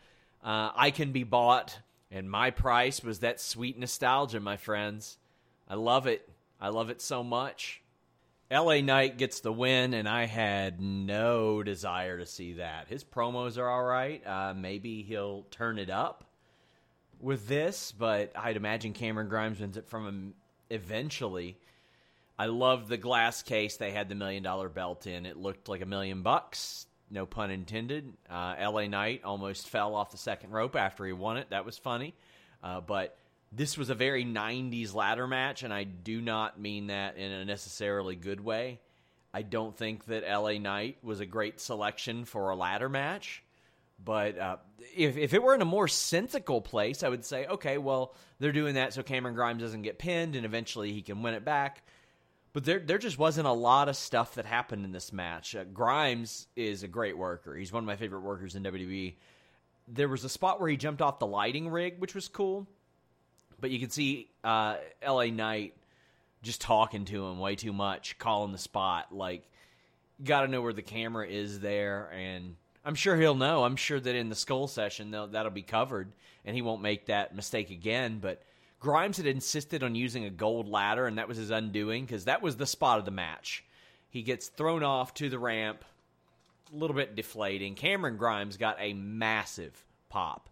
uh, 0.45 0.71
I 0.75 0.91
can 0.91 1.12
be 1.12 1.25
bought, 1.25 1.79
and 2.11 2.31
my 2.31 2.51
price 2.51 3.03
was 3.03 3.21
that 3.21 3.41
sweet 3.41 3.79
nostalgia, 3.79 4.41
my 4.41 4.57
friends. 4.57 5.17
I 5.69 5.77
love 5.77 6.07
it. 6.07 6.29
I 6.61 6.69
love 6.69 6.91
it 6.91 7.01
so 7.01 7.25
much. 7.25 7.82
LA 8.51 8.81
Knight 8.81 9.17
gets 9.17 9.41
the 9.41 9.53
win, 9.53 9.95
and 9.95 10.09
I 10.09 10.27
had 10.27 10.81
no 10.81 11.63
desire 11.63 12.19
to 12.19 12.27
see 12.27 12.55
that. 12.55 12.89
His 12.89 13.03
promos 13.03 13.57
are 13.59 13.69
all 13.69 13.85
right. 13.85 14.27
Uh, 14.27 14.53
maybe 14.55 15.03
he'll 15.03 15.45
turn 15.51 15.79
it 15.79 15.89
up 15.89 16.25
with 17.19 17.49
this, 17.49 17.93
but 17.93 18.33
I'd 18.37 18.57
imagine 18.57 18.93
Cameron 18.93 19.29
Grimes 19.29 19.61
wins 19.61 19.77
it 19.77 19.89
from 19.89 20.07
him 20.07 20.35
eventually. 20.69 21.57
I 22.39 22.47
loved 22.47 22.89
the 22.89 22.97
glass 22.97 23.43
case 23.43 23.77
they 23.77 23.93
had 23.93 24.09
the 24.09 24.15
million 24.15 24.43
dollar 24.43 24.69
belt 24.69 25.07
in. 25.07 25.25
It 25.25 25.37
looked 25.37 25.69
like 25.69 25.81
a 25.81 25.87
million 25.87 26.23
bucks, 26.23 26.87
no 27.11 27.25
pun 27.25 27.51
intended. 27.51 28.13
Uh, 28.29 28.57
LA 28.61 28.87
Knight 28.87 29.23
almost 29.25 29.69
fell 29.69 29.95
off 29.95 30.11
the 30.11 30.19
second 30.19 30.51
rope 30.51 30.75
after 30.77 31.07
he 31.07 31.13
won 31.13 31.37
it. 31.37 31.51
That 31.51 31.65
was 31.65 31.79
funny. 31.79 32.15
Uh, 32.63 32.81
but 32.81 33.17
this 33.54 33.76
was 33.76 33.90
a 33.90 33.94
very 33.94 34.25
90s 34.25 34.94
ladder 34.94 35.26
match, 35.26 35.62
and 35.62 35.73
I 35.73 35.85
do 35.85 36.21
not 36.21 36.59
mean 36.59 36.87
that 36.87 37.16
in 37.16 37.30
a 37.30 37.44
necessarily 37.44 38.16
good 38.16 38.40
way. 38.40 38.80
I 39.35 39.42
don't 39.42 39.76
think 39.76 40.06
that 40.06 40.25
LA 40.28 40.59
Knight 40.59 40.99
was 41.02 41.21
a 41.21 41.26
great 41.26 41.61
selection 41.61 42.25
for 42.25 42.50
a 42.50 42.56
ladder 42.56 42.88
match. 42.88 43.42
But 44.04 44.38
uh, 44.38 44.56
if, 44.97 45.16
if 45.16 45.32
it 45.32 45.42
were 45.42 45.54
in 45.54 45.62
a 45.62 45.66
more 45.66 45.87
sensical 45.87 46.61
place, 46.61 47.02
I 47.02 47.09
would 47.09 47.25
say, 47.25 47.47
okay, 47.47 47.78
well, 47.78 48.14
they're 48.40 48.52
doing 48.52 48.75
that 48.75 48.92
so 48.92 49.02
Cameron 49.02 49.35
Grimes 49.35 49.62
doesn't 49.62 49.82
get 49.82 49.99
pinned 49.99 50.35
and 50.35 50.44
eventually 50.44 50.92
he 50.92 51.02
can 51.02 51.23
win 51.23 51.35
it 51.35 51.44
back. 51.44 51.82
But 52.52 52.64
there, 52.64 52.80
there 52.80 52.99
just 52.99 53.18
wasn't 53.18 53.47
a 53.47 53.52
lot 53.52 53.88
of 53.88 53.97
stuff 53.97 54.35
that 54.35 54.44
happened 54.44 54.85
in 54.85 54.92
this 54.92 55.12
match. 55.12 55.54
Uh, 55.54 55.64
Grimes 55.64 56.49
is 56.56 56.82
a 56.82 56.88
great 56.88 57.16
worker. 57.16 57.54
He's 57.54 57.73
one 57.73 57.85
of 57.85 57.87
my 57.87 57.97
favorite 57.97 58.21
workers 58.21 58.56
in 58.56 58.64
WWE. 58.64 59.14
There 59.88 60.09
was 60.09 60.25
a 60.25 60.28
spot 60.28 60.61
where 60.61 60.68
he 60.68 60.76
jumped 60.76 61.00
off 61.00 61.18
the 61.18 61.26
lighting 61.26 61.68
rig, 61.68 61.99
which 61.99 62.14
was 62.14 62.28
cool. 62.28 62.66
But 63.62 63.71
you 63.71 63.78
could 63.78 63.92
see 63.92 64.28
uh, 64.45 64.76
LA 65.07 65.26
Knight 65.26 65.75
just 66.42 66.61
talking 66.61 67.04
to 67.07 67.25
him 67.26 67.38
way 67.38 67.54
too 67.54 67.73
much, 67.73 68.19
calling 68.19 68.52
the 68.52 68.59
spot. 68.59 69.14
Like, 69.14 69.49
got 70.23 70.42
to 70.42 70.49
know 70.49 70.61
where 70.61 70.73
the 70.73 70.83
camera 70.83 71.26
is 71.26 71.61
there. 71.61 72.11
And 72.12 72.57
I'm 72.85 72.97
sure 72.97 73.16
he'll 73.16 73.37
know. 73.37 73.64
I'm 73.64 73.76
sure 73.76 74.00
that 74.00 74.14
in 74.16 74.28
the 74.28 74.35
skull 74.35 74.66
session 74.66 75.12
that'll 75.12 75.50
be 75.50 75.62
covered, 75.62 76.12
and 76.45 76.57
he 76.57 76.61
won't 76.61 76.83
make 76.83 77.07
that 77.07 77.37
mistake 77.37 77.71
again. 77.71 78.19
But 78.21 78.42
Grimes 78.81 79.19
had 79.19 79.26
insisted 79.26 79.85
on 79.85 79.95
using 79.95 80.25
a 80.25 80.31
gold 80.31 80.69
ladder, 80.69 81.07
and 81.07 81.19
that 81.19 81.28
was 81.28 81.37
his 81.38 81.50
undoing 81.50 82.04
because 82.04 82.25
that 82.25 82.42
was 82.42 82.57
the 82.57 82.66
spot 82.66 82.99
of 82.99 83.04
the 83.04 83.12
match. 83.12 83.64
He 84.11 84.23
gets 84.23 84.49
thrown 84.49 84.83
off 84.83 85.14
to 85.14 85.28
the 85.31 85.38
ramp, 85.38 85.85
a 86.73 86.76
little 86.76 86.97
bit 86.97 87.14
deflating. 87.14 87.76
Cameron 87.76 88.16
Grimes 88.16 88.57
got 88.57 88.76
a 88.81 88.92
massive 88.92 89.87
pop, 90.09 90.49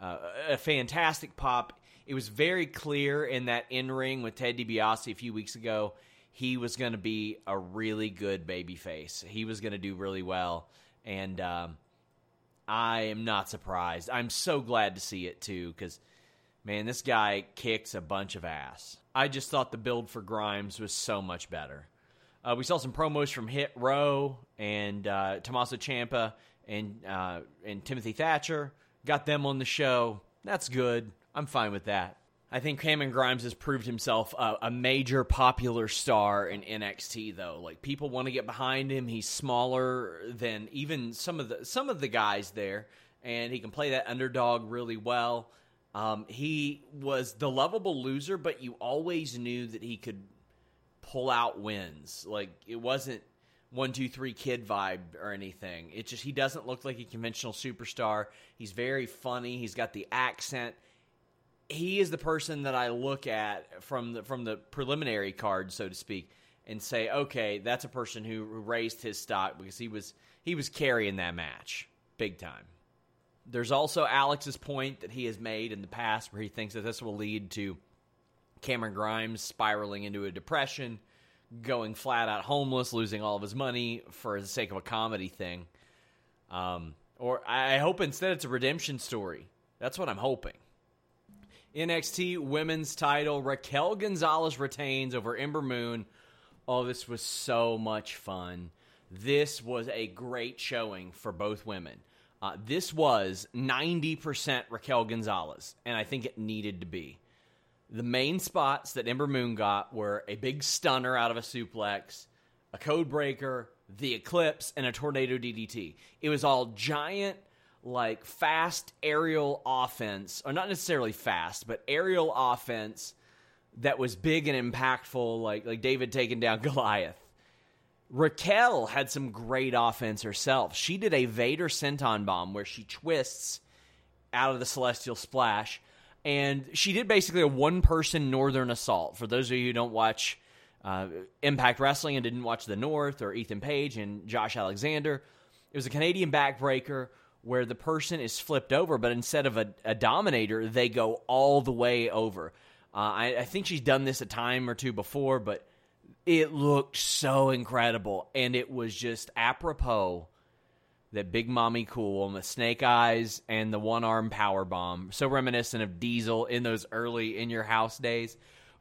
uh, 0.00 0.16
a 0.48 0.56
fantastic 0.56 1.36
pop. 1.36 1.78
It 2.06 2.14
was 2.14 2.28
very 2.28 2.66
clear 2.66 3.24
in 3.24 3.46
that 3.46 3.66
in 3.70 3.90
ring 3.90 4.22
with 4.22 4.34
Ted 4.34 4.58
DiBiase 4.58 5.10
a 5.10 5.14
few 5.14 5.32
weeks 5.32 5.54
ago. 5.54 5.94
He 6.32 6.56
was 6.56 6.76
going 6.76 6.92
to 6.92 6.98
be 6.98 7.38
a 7.46 7.56
really 7.56 8.10
good 8.10 8.46
babyface. 8.46 9.24
He 9.24 9.44
was 9.44 9.60
going 9.60 9.72
to 9.72 9.78
do 9.78 9.94
really 9.94 10.22
well 10.22 10.68
and 11.04 11.40
um, 11.40 11.76
I 12.66 13.02
am 13.02 13.24
not 13.24 13.48
surprised. 13.48 14.10
I'm 14.10 14.30
so 14.30 14.60
glad 14.60 14.94
to 14.94 15.00
see 15.00 15.26
it 15.26 15.40
too 15.40 15.68
because, 15.68 16.00
man, 16.64 16.86
this 16.86 17.02
guy 17.02 17.44
kicks 17.54 17.94
a 17.94 18.00
bunch 18.00 18.36
of 18.36 18.44
ass. 18.44 18.96
I 19.14 19.28
just 19.28 19.50
thought 19.50 19.70
the 19.70 19.78
build 19.78 20.10
for 20.10 20.22
Grimes 20.22 20.80
was 20.80 20.92
so 20.92 21.22
much 21.22 21.50
better. 21.50 21.86
Uh, 22.44 22.54
we 22.56 22.64
saw 22.64 22.78
some 22.78 22.92
promos 22.92 23.32
from 23.32 23.48
Hit 23.48 23.72
Row 23.74 24.38
and 24.58 25.06
uh, 25.06 25.40
Tommaso 25.40 25.76
Ciampa 25.76 26.34
and 26.66 27.00
uh, 27.06 27.40
and 27.64 27.84
Timothy 27.84 28.12
Thatcher. 28.12 28.72
Got 29.06 29.26
them 29.26 29.46
on 29.46 29.58
the 29.58 29.64
show. 29.64 30.20
That's 30.44 30.68
good. 30.68 31.10
I'm 31.34 31.46
fine 31.46 31.72
with 31.72 31.84
that. 31.84 32.18
I 32.50 32.60
think 32.60 32.80
Cameron 32.80 33.10
Grimes 33.10 33.42
has 33.42 33.52
proved 33.52 33.84
himself 33.84 34.32
a, 34.38 34.56
a, 34.62 34.70
major 34.70 35.24
popular 35.24 35.88
star 35.88 36.46
in 36.46 36.60
NXT 36.62 37.34
though. 37.34 37.60
Like 37.60 37.82
people 37.82 38.10
want 38.10 38.26
to 38.26 38.32
get 38.32 38.46
behind 38.46 38.92
him. 38.92 39.08
He's 39.08 39.28
smaller 39.28 40.20
than 40.28 40.68
even 40.70 41.14
some 41.14 41.40
of 41.40 41.48
the 41.48 41.64
some 41.64 41.90
of 41.90 42.00
the 42.00 42.06
guys 42.06 42.52
there 42.52 42.86
and 43.24 43.52
he 43.52 43.58
can 43.58 43.70
play 43.70 43.90
that 43.90 44.06
underdog 44.06 44.70
really 44.70 44.96
well. 44.96 45.50
Um, 45.94 46.26
he 46.28 46.84
was 46.92 47.34
the 47.34 47.50
lovable 47.50 48.02
loser, 48.02 48.36
but 48.36 48.62
you 48.62 48.74
always 48.74 49.38
knew 49.38 49.66
that 49.66 49.82
he 49.82 49.96
could 49.96 50.22
pull 51.02 51.30
out 51.30 51.60
wins. 51.60 52.24
Like 52.28 52.50
it 52.68 52.76
wasn't 52.76 53.22
one, 53.70 53.92
two, 53.92 54.08
three 54.08 54.32
kid 54.32 54.66
vibe 54.66 55.16
or 55.20 55.32
anything. 55.32 55.90
It 55.92 56.06
just 56.06 56.22
he 56.22 56.30
doesn't 56.30 56.66
look 56.66 56.84
like 56.84 57.00
a 57.00 57.04
conventional 57.04 57.52
superstar. 57.52 58.26
He's 58.56 58.70
very 58.70 59.06
funny. 59.06 59.58
He's 59.58 59.74
got 59.74 59.92
the 59.92 60.06
accent 60.12 60.76
he 61.68 62.00
is 62.00 62.10
the 62.10 62.18
person 62.18 62.62
that 62.64 62.74
I 62.74 62.88
look 62.88 63.26
at 63.26 63.82
from 63.82 64.12
the 64.12 64.22
from 64.22 64.44
the 64.44 64.56
preliminary 64.56 65.32
card, 65.32 65.72
so 65.72 65.88
to 65.88 65.94
speak, 65.94 66.30
and 66.66 66.80
say, 66.82 67.08
okay, 67.10 67.58
that's 67.58 67.84
a 67.84 67.88
person 67.88 68.24
who 68.24 68.44
raised 68.44 69.02
his 69.02 69.18
stock 69.18 69.58
because 69.58 69.78
he 69.78 69.88
was 69.88 70.14
he 70.42 70.54
was 70.54 70.68
carrying 70.68 71.16
that 71.16 71.34
match 71.34 71.88
big 72.18 72.38
time. 72.38 72.64
There's 73.46 73.72
also 73.72 74.06
Alex's 74.06 74.56
point 74.56 75.00
that 75.00 75.10
he 75.10 75.26
has 75.26 75.38
made 75.38 75.72
in 75.72 75.82
the 75.82 75.86
past 75.86 76.32
where 76.32 76.40
he 76.40 76.48
thinks 76.48 76.74
that 76.74 76.82
this 76.82 77.02
will 77.02 77.16
lead 77.16 77.50
to 77.52 77.76
Cameron 78.62 78.94
Grimes 78.94 79.42
spiraling 79.42 80.04
into 80.04 80.24
a 80.24 80.32
depression, 80.32 80.98
going 81.60 81.94
flat 81.94 82.28
out 82.28 82.44
homeless, 82.44 82.94
losing 82.94 83.22
all 83.22 83.36
of 83.36 83.42
his 83.42 83.54
money 83.54 84.02
for 84.10 84.40
the 84.40 84.46
sake 84.46 84.70
of 84.70 84.78
a 84.78 84.82
comedy 84.82 85.28
thing. 85.28 85.66
Um, 86.50 86.94
or 87.18 87.42
I 87.46 87.78
hope 87.78 88.00
instead 88.00 88.32
it's 88.32 88.46
a 88.46 88.48
redemption 88.48 88.98
story. 88.98 89.46
That's 89.78 89.98
what 89.98 90.08
I'm 90.08 90.16
hoping. 90.16 90.54
NXT 91.74 92.38
Women's 92.38 92.94
title. 92.94 93.42
Raquel 93.42 93.96
Gonzalez 93.96 94.60
retains 94.60 95.14
over 95.14 95.36
Ember 95.36 95.60
Moon. 95.60 96.06
Oh, 96.68 96.84
this 96.84 97.08
was 97.08 97.20
so 97.20 97.76
much 97.76 98.14
fun. 98.14 98.70
This 99.10 99.62
was 99.62 99.88
a 99.88 100.06
great 100.06 100.60
showing 100.60 101.10
for 101.10 101.32
both 101.32 101.66
women. 101.66 101.98
Uh, 102.40 102.56
this 102.64 102.92
was 102.94 103.48
90% 103.54 104.64
Raquel 104.70 105.04
Gonzalez, 105.04 105.74
and 105.84 105.96
I 105.96 106.04
think 106.04 106.26
it 106.26 106.38
needed 106.38 106.80
to 106.80 106.86
be. 106.86 107.18
The 107.90 108.02
main 108.02 108.38
spots 108.38 108.92
that 108.92 109.08
Ember 109.08 109.26
Moon 109.26 109.56
got 109.56 109.92
were 109.92 110.24
a 110.28 110.36
big 110.36 110.62
stunner 110.62 111.16
out 111.16 111.30
of 111.32 111.36
a 111.36 111.40
suplex, 111.40 112.26
a 112.72 112.78
code 112.78 113.08
breaker, 113.08 113.68
the 113.98 114.14
eclipse, 114.14 114.72
and 114.76 114.86
a 114.86 114.92
tornado 114.92 115.38
DDT. 115.38 115.94
It 116.20 116.28
was 116.28 116.44
all 116.44 116.66
giant 116.66 117.36
like 117.84 118.24
fast 118.24 118.92
aerial 119.02 119.60
offense, 119.64 120.42
or 120.44 120.52
not 120.52 120.68
necessarily 120.68 121.12
fast, 121.12 121.66
but 121.66 121.82
aerial 121.86 122.32
offense 122.34 123.14
that 123.78 123.98
was 123.98 124.16
big 124.16 124.48
and 124.48 124.72
impactful, 124.72 125.42
like 125.42 125.66
like 125.66 125.82
David 125.82 126.10
taking 126.10 126.40
down 126.40 126.58
Goliath. 126.62 127.20
Raquel 128.10 128.86
had 128.86 129.10
some 129.10 129.30
great 129.30 129.74
offense 129.76 130.22
herself. 130.22 130.74
She 130.76 130.98
did 130.98 131.14
a 131.14 131.24
Vader 131.24 131.68
senton 131.68 132.24
bomb 132.24 132.54
where 132.54 132.64
she 132.64 132.84
twists 132.84 133.60
out 134.32 134.52
of 134.52 134.60
the 134.60 134.66
celestial 134.66 135.16
splash, 135.16 135.80
and 136.24 136.64
she 136.72 136.92
did 136.92 137.08
basically 137.08 137.42
a 137.42 137.48
one 137.48 137.82
person 137.82 138.30
northern 138.30 138.70
assault. 138.70 139.16
For 139.16 139.26
those 139.26 139.50
of 139.50 139.56
you 139.56 139.66
who 139.66 139.72
don't 139.72 139.92
watch 139.92 140.38
uh, 140.84 141.08
Impact 141.42 141.80
Wrestling 141.80 142.16
and 142.16 142.24
didn't 142.24 142.42
watch 142.42 142.66
the 142.66 142.76
North 142.76 143.20
or 143.20 143.34
Ethan 143.34 143.60
Page 143.60 143.96
and 143.96 144.26
Josh 144.26 144.56
Alexander, 144.56 145.22
it 145.70 145.76
was 145.76 145.86
a 145.86 145.90
Canadian 145.90 146.30
backbreaker 146.30 147.08
where 147.44 147.66
the 147.66 147.74
person 147.74 148.20
is 148.20 148.40
flipped 148.40 148.72
over, 148.72 148.98
but 148.98 149.12
instead 149.12 149.46
of 149.46 149.56
a, 149.56 149.74
a 149.84 149.94
dominator, 149.94 150.66
they 150.68 150.88
go 150.88 151.22
all 151.26 151.60
the 151.60 151.72
way 151.72 152.10
over. 152.10 152.52
Uh, 152.94 152.98
I, 152.98 153.36
I, 153.40 153.44
think 153.44 153.66
she's 153.66 153.80
done 153.80 154.04
this 154.04 154.20
a 154.20 154.26
time 154.26 154.70
or 154.70 154.74
two 154.74 154.92
before, 154.92 155.40
but 155.40 155.66
it 156.24 156.52
looked 156.52 156.96
so 156.96 157.50
incredible, 157.50 158.30
and 158.34 158.56
it 158.56 158.70
was 158.70 158.94
just 158.94 159.30
apropos 159.36 160.28
that 161.12 161.30
Big 161.30 161.48
Mami 161.48 161.86
Cool 161.86 162.26
and 162.26 162.36
the 162.36 162.42
Snake 162.42 162.82
Eyes 162.82 163.42
and 163.48 163.72
the 163.72 163.78
one 163.78 164.04
arm 164.04 164.30
power 164.30 164.64
bomb, 164.64 165.10
so 165.12 165.28
reminiscent 165.28 165.82
of 165.82 166.00
Diesel 166.00 166.46
in 166.46 166.62
those 166.62 166.86
early 166.92 167.38
in 167.38 167.50
your 167.50 167.62
house 167.62 167.98
days. 167.98 168.36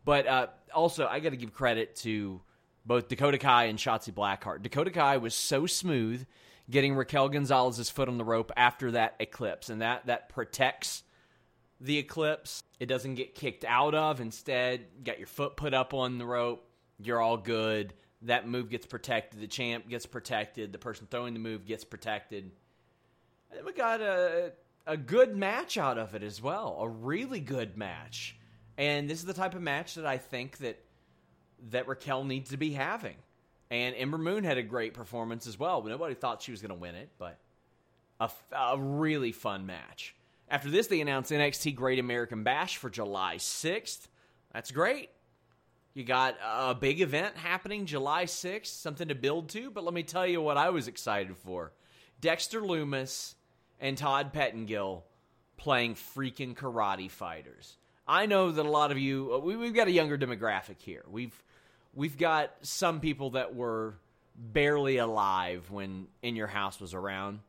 But 0.06 0.28
uh, 0.28 0.48
also, 0.74 1.08
I 1.08 1.20
got 1.20 1.30
to 1.32 1.38
give 1.38 1.54
credit 1.54 1.96
to 1.98 2.42
both 2.86 3.08
Dakota 3.08 3.38
Kai 3.38 3.66
and 3.66 3.80
Shotzi 3.80 4.14
Blackheart. 4.14 4.62
Dakota 4.62 4.92
Kai 4.92 5.18
was 5.18 5.36
so 5.36 5.66
smooth 5.66 6.26
getting 6.70 6.96
Raquel 6.96 7.30
Gonzalez's 7.30 7.90
foot 7.90 8.08
on 8.08 8.18
the 8.18 8.24
rope 8.24 8.52
after 8.56 8.92
that 8.92 9.16
eclipse, 9.20 9.70
and 9.70 9.82
that 9.82 10.06
that 10.08 10.30
protects 10.30 11.04
the 11.84 11.98
Eclipse. 11.98 12.64
It 12.80 12.88
doesn't 12.88 13.16
get 13.16 13.36
kicked 13.36 13.66
out 13.66 13.94
of. 13.94 14.22
Instead, 14.22 14.86
got 15.04 15.20
your 15.20 15.28
foot 15.28 15.56
put 15.58 15.74
up 15.74 15.94
on 15.94 16.18
the 16.18 16.26
rope. 16.26 16.66
You're 17.02 17.22
all 17.22 17.38
good. 17.38 17.94
That 18.24 18.48
move 18.48 18.70
gets 18.70 18.86
protected. 18.86 19.42
The 19.42 19.48
champ 19.48 19.90
gets 19.90 20.06
protected. 20.06 20.72
The 20.72 20.78
person 20.78 21.08
throwing 21.12 21.34
the 21.34 21.40
move 21.40 21.66
gets 21.66 21.84
protected. 21.84 22.52
And 23.52 23.66
we 23.66 23.74
got 23.74 24.02
a 24.02 24.54
a 24.86 24.98
good 24.98 25.36
match 25.36 25.78
out 25.78 25.98
of 25.98 26.16
it 26.16 26.24
as 26.24 26.42
well. 26.42 26.78
A 26.82 26.88
really 26.88 27.40
good 27.40 27.78
match. 27.78 28.38
And 28.78 29.10
this 29.10 29.20
is 29.20 29.26
the 29.26 29.34
type 29.34 29.56
of 29.56 29.62
match 29.62 29.96
that 29.96 30.06
I 30.06 30.18
think 30.18 30.58
that 30.60 30.80
that 31.70 31.88
Raquel 31.88 32.24
needs 32.24 32.50
to 32.52 32.58
be 32.58 32.72
having. 32.72 33.16
And 33.72 33.96
Ember 33.96 34.18
Moon 34.18 34.44
had 34.44 34.58
a 34.58 34.64
great 34.64 34.94
performance 34.94 35.48
as 35.48 35.58
well. 35.58 35.82
Nobody 35.82 36.16
thought 36.16 36.42
she 36.42 36.52
was 36.52 36.62
going 36.62 36.70
to 36.70 36.76
win 36.76 36.96
it, 36.96 37.10
but 37.18 37.40
a, 38.20 38.30
a 38.56 38.78
really 38.78 39.32
fun 39.32 39.66
match. 39.66 40.16
After 40.50 40.70
this, 40.70 40.88
they 40.88 41.02
announced 41.02 41.32
NXT 41.32 41.76
Great 41.76 42.00
American 42.00 42.44
Bash 42.44 42.78
for 42.78 42.90
July 42.90 43.38
6th. 43.38 44.08
That's 44.52 44.72
great. 44.72 45.10
You 45.94 46.04
got 46.04 46.38
a 46.44 46.76
big 46.76 47.02
event 47.02 47.36
happening 47.36 47.86
July 47.86 48.26
6th, 48.26 48.68
something 48.68 49.08
to 49.08 49.16
build 49.16 49.50
to. 49.50 49.72
But 49.72 49.84
let 49.84 49.94
me 49.94 50.04
tell 50.04 50.26
you 50.26 50.42
what 50.42 50.58
I 50.58 50.70
was 50.70 50.88
excited 50.88 51.38
for 51.38 51.72
Dexter 52.20 52.62
Lumis 52.62 53.36
and 53.80 53.98
Todd 53.98 54.34
Pettengill 54.34 55.04
playing 55.58 55.96
freaking 55.96 56.56
karate 56.56 57.10
fighters. 57.10 57.78
I 58.08 58.26
know 58.26 58.52
that 58.52 58.66
a 58.66 58.70
lot 58.70 58.92
of 58.92 58.98
you, 58.98 59.34
uh, 59.34 59.38
we, 59.40 59.56
we've 59.56 59.74
got 59.74 59.88
a 59.88 59.92
younger 59.92 60.18
demographic 60.18 60.80
here. 60.80 61.04
We've 61.10 61.42
we've 61.94 62.18
got 62.18 62.52
some 62.62 63.00
people 63.00 63.32
that 63.32 63.56
were 63.56 63.96
barely 64.36 64.98
alive 64.98 65.70
when 65.70 66.08
In 66.22 66.36
Your 66.36 66.48
House 66.48 66.80
was 66.80 66.94
around. 66.94 67.40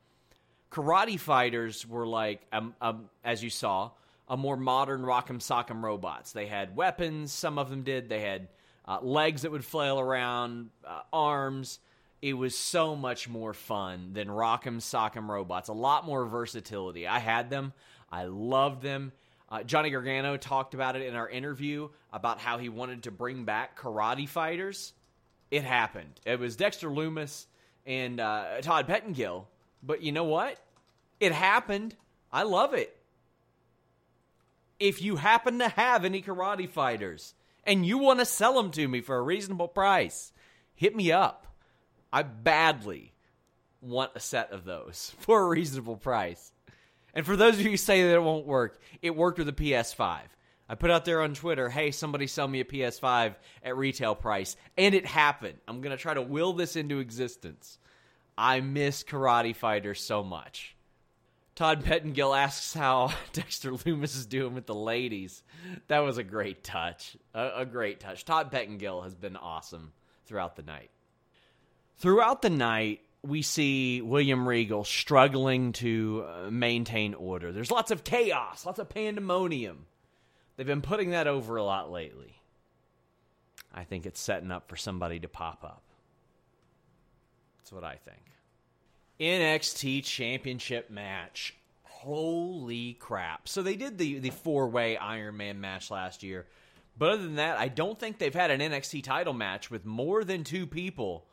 Karate 0.70 1.18
fighters 1.18 1.86
were 1.86 2.06
like, 2.06 2.42
um, 2.52 2.74
um, 2.80 3.08
as 3.24 3.42
you 3.42 3.50
saw, 3.50 3.90
a 4.28 4.36
more 4.36 4.56
modern 4.56 5.02
Rock'em 5.02 5.38
Sock'em 5.38 5.82
robots. 5.82 6.32
They 6.32 6.46
had 6.46 6.76
weapons, 6.76 7.32
some 7.32 7.58
of 7.58 7.70
them 7.70 7.82
did. 7.82 8.08
They 8.08 8.20
had 8.20 8.48
uh, 8.86 8.98
legs 9.00 9.42
that 9.42 9.50
would 9.52 9.64
flail 9.64 10.00
around, 10.00 10.70
uh, 10.86 11.00
arms. 11.12 11.78
It 12.20 12.34
was 12.34 12.56
so 12.56 12.96
much 12.96 13.28
more 13.28 13.54
fun 13.54 14.14
than 14.14 14.28
Rock'em 14.28 14.78
Sock'em 14.78 15.28
robots. 15.28 15.68
A 15.68 15.74
lot 15.74 16.06
more 16.06 16.24
versatility. 16.24 17.06
I 17.06 17.18
had 17.18 17.50
them. 17.50 17.72
I 18.10 18.24
loved 18.24 18.82
them. 18.82 19.12
Uh, 19.54 19.62
Johnny 19.62 19.90
Gargano 19.90 20.36
talked 20.36 20.74
about 20.74 20.96
it 20.96 21.02
in 21.02 21.14
our 21.14 21.28
interview 21.28 21.88
about 22.12 22.40
how 22.40 22.58
he 22.58 22.68
wanted 22.68 23.04
to 23.04 23.12
bring 23.12 23.44
back 23.44 23.78
karate 23.78 24.28
fighters. 24.28 24.94
It 25.48 25.62
happened. 25.62 26.18
It 26.26 26.40
was 26.40 26.56
Dexter 26.56 26.90
Lumis 26.90 27.46
and 27.86 28.18
uh, 28.18 28.60
Todd 28.62 28.88
Pettengill. 28.88 29.46
But 29.80 30.02
you 30.02 30.10
know 30.10 30.24
what? 30.24 30.58
It 31.20 31.30
happened. 31.30 31.94
I 32.32 32.42
love 32.42 32.74
it. 32.74 32.96
If 34.80 35.00
you 35.00 35.14
happen 35.14 35.60
to 35.60 35.68
have 35.68 36.04
any 36.04 36.20
karate 36.20 36.68
fighters 36.68 37.34
and 37.62 37.86
you 37.86 37.98
want 37.98 38.18
to 38.18 38.26
sell 38.26 38.54
them 38.54 38.72
to 38.72 38.88
me 38.88 39.02
for 39.02 39.16
a 39.16 39.22
reasonable 39.22 39.68
price, 39.68 40.32
hit 40.74 40.96
me 40.96 41.12
up. 41.12 41.46
I 42.12 42.24
badly 42.24 43.12
want 43.80 44.10
a 44.16 44.20
set 44.20 44.50
of 44.50 44.64
those 44.64 45.14
for 45.20 45.42
a 45.42 45.46
reasonable 45.46 45.96
price. 45.96 46.50
And 47.14 47.24
for 47.24 47.36
those 47.36 47.54
of 47.54 47.60
you 47.60 47.70
who 47.70 47.76
say 47.76 48.02
that 48.02 48.14
it 48.14 48.22
won't 48.22 48.46
work, 48.46 48.80
it 49.00 49.14
worked 49.14 49.38
with 49.38 49.48
a 49.48 49.52
PS5. 49.52 50.20
I 50.68 50.74
put 50.74 50.90
out 50.90 51.04
there 51.04 51.20
on 51.22 51.34
Twitter, 51.34 51.68
hey, 51.68 51.90
somebody 51.90 52.26
sell 52.26 52.48
me 52.48 52.60
a 52.60 52.64
PS5 52.64 53.34
at 53.62 53.76
retail 53.76 54.14
price. 54.14 54.56
And 54.76 54.94
it 54.94 55.06
happened. 55.06 55.58
I'm 55.68 55.80
going 55.80 55.96
to 55.96 56.02
try 56.02 56.14
to 56.14 56.22
will 56.22 56.52
this 56.52 56.74
into 56.74 56.98
existence. 56.98 57.78
I 58.36 58.60
miss 58.60 59.04
Karate 59.04 59.54
Fighter 59.54 59.94
so 59.94 60.22
much. 60.24 60.74
Todd 61.54 61.84
Pettengill 61.84 62.34
asks 62.34 62.74
how 62.74 63.12
Dexter 63.32 63.70
Lumis 63.72 64.16
is 64.16 64.26
doing 64.26 64.54
with 64.54 64.66
the 64.66 64.74
ladies. 64.74 65.42
That 65.86 66.00
was 66.00 66.18
a 66.18 66.24
great 66.24 66.64
touch. 66.64 67.16
A, 67.32 67.50
a 67.58 67.66
great 67.66 68.00
touch. 68.00 68.24
Todd 68.24 68.50
Pettengill 68.50 69.02
has 69.02 69.14
been 69.14 69.36
awesome 69.36 69.92
throughout 70.26 70.56
the 70.56 70.62
night. 70.62 70.90
Throughout 71.98 72.42
the 72.42 72.50
night, 72.50 73.02
we 73.24 73.42
see 73.42 74.02
William 74.02 74.46
Regal 74.46 74.84
struggling 74.84 75.72
to 75.74 76.26
uh, 76.28 76.50
maintain 76.50 77.14
order. 77.14 77.52
There's 77.52 77.70
lots 77.70 77.90
of 77.90 78.04
chaos, 78.04 78.66
lots 78.66 78.78
of 78.78 78.88
pandemonium. 78.88 79.86
They've 80.56 80.66
been 80.66 80.82
putting 80.82 81.10
that 81.10 81.26
over 81.26 81.56
a 81.56 81.64
lot 81.64 81.90
lately. 81.90 82.36
I 83.74 83.84
think 83.84 84.06
it's 84.06 84.20
setting 84.20 84.52
up 84.52 84.68
for 84.68 84.76
somebody 84.76 85.20
to 85.20 85.28
pop 85.28 85.64
up. 85.64 85.82
That's 87.58 87.72
what 87.72 87.82
I 87.82 87.96
think. 87.96 88.20
NXT 89.18 90.04
Championship 90.04 90.90
match. 90.90 91.56
Holy 91.82 92.92
crap. 92.94 93.48
So 93.48 93.62
they 93.62 93.76
did 93.76 93.96
the, 93.96 94.18
the 94.18 94.30
four 94.30 94.68
way 94.68 94.96
Iron 94.96 95.36
Man 95.38 95.60
match 95.60 95.90
last 95.90 96.22
year. 96.22 96.46
But 96.96 97.10
other 97.10 97.22
than 97.22 97.36
that, 97.36 97.58
I 97.58 97.68
don't 97.68 97.98
think 97.98 98.18
they've 98.18 98.34
had 98.34 98.50
an 98.50 98.60
NXT 98.60 99.02
title 99.02 99.32
match 99.32 99.70
with 99.70 99.84
more 99.84 100.22
than 100.22 100.44
two 100.44 100.66
people 100.66 101.26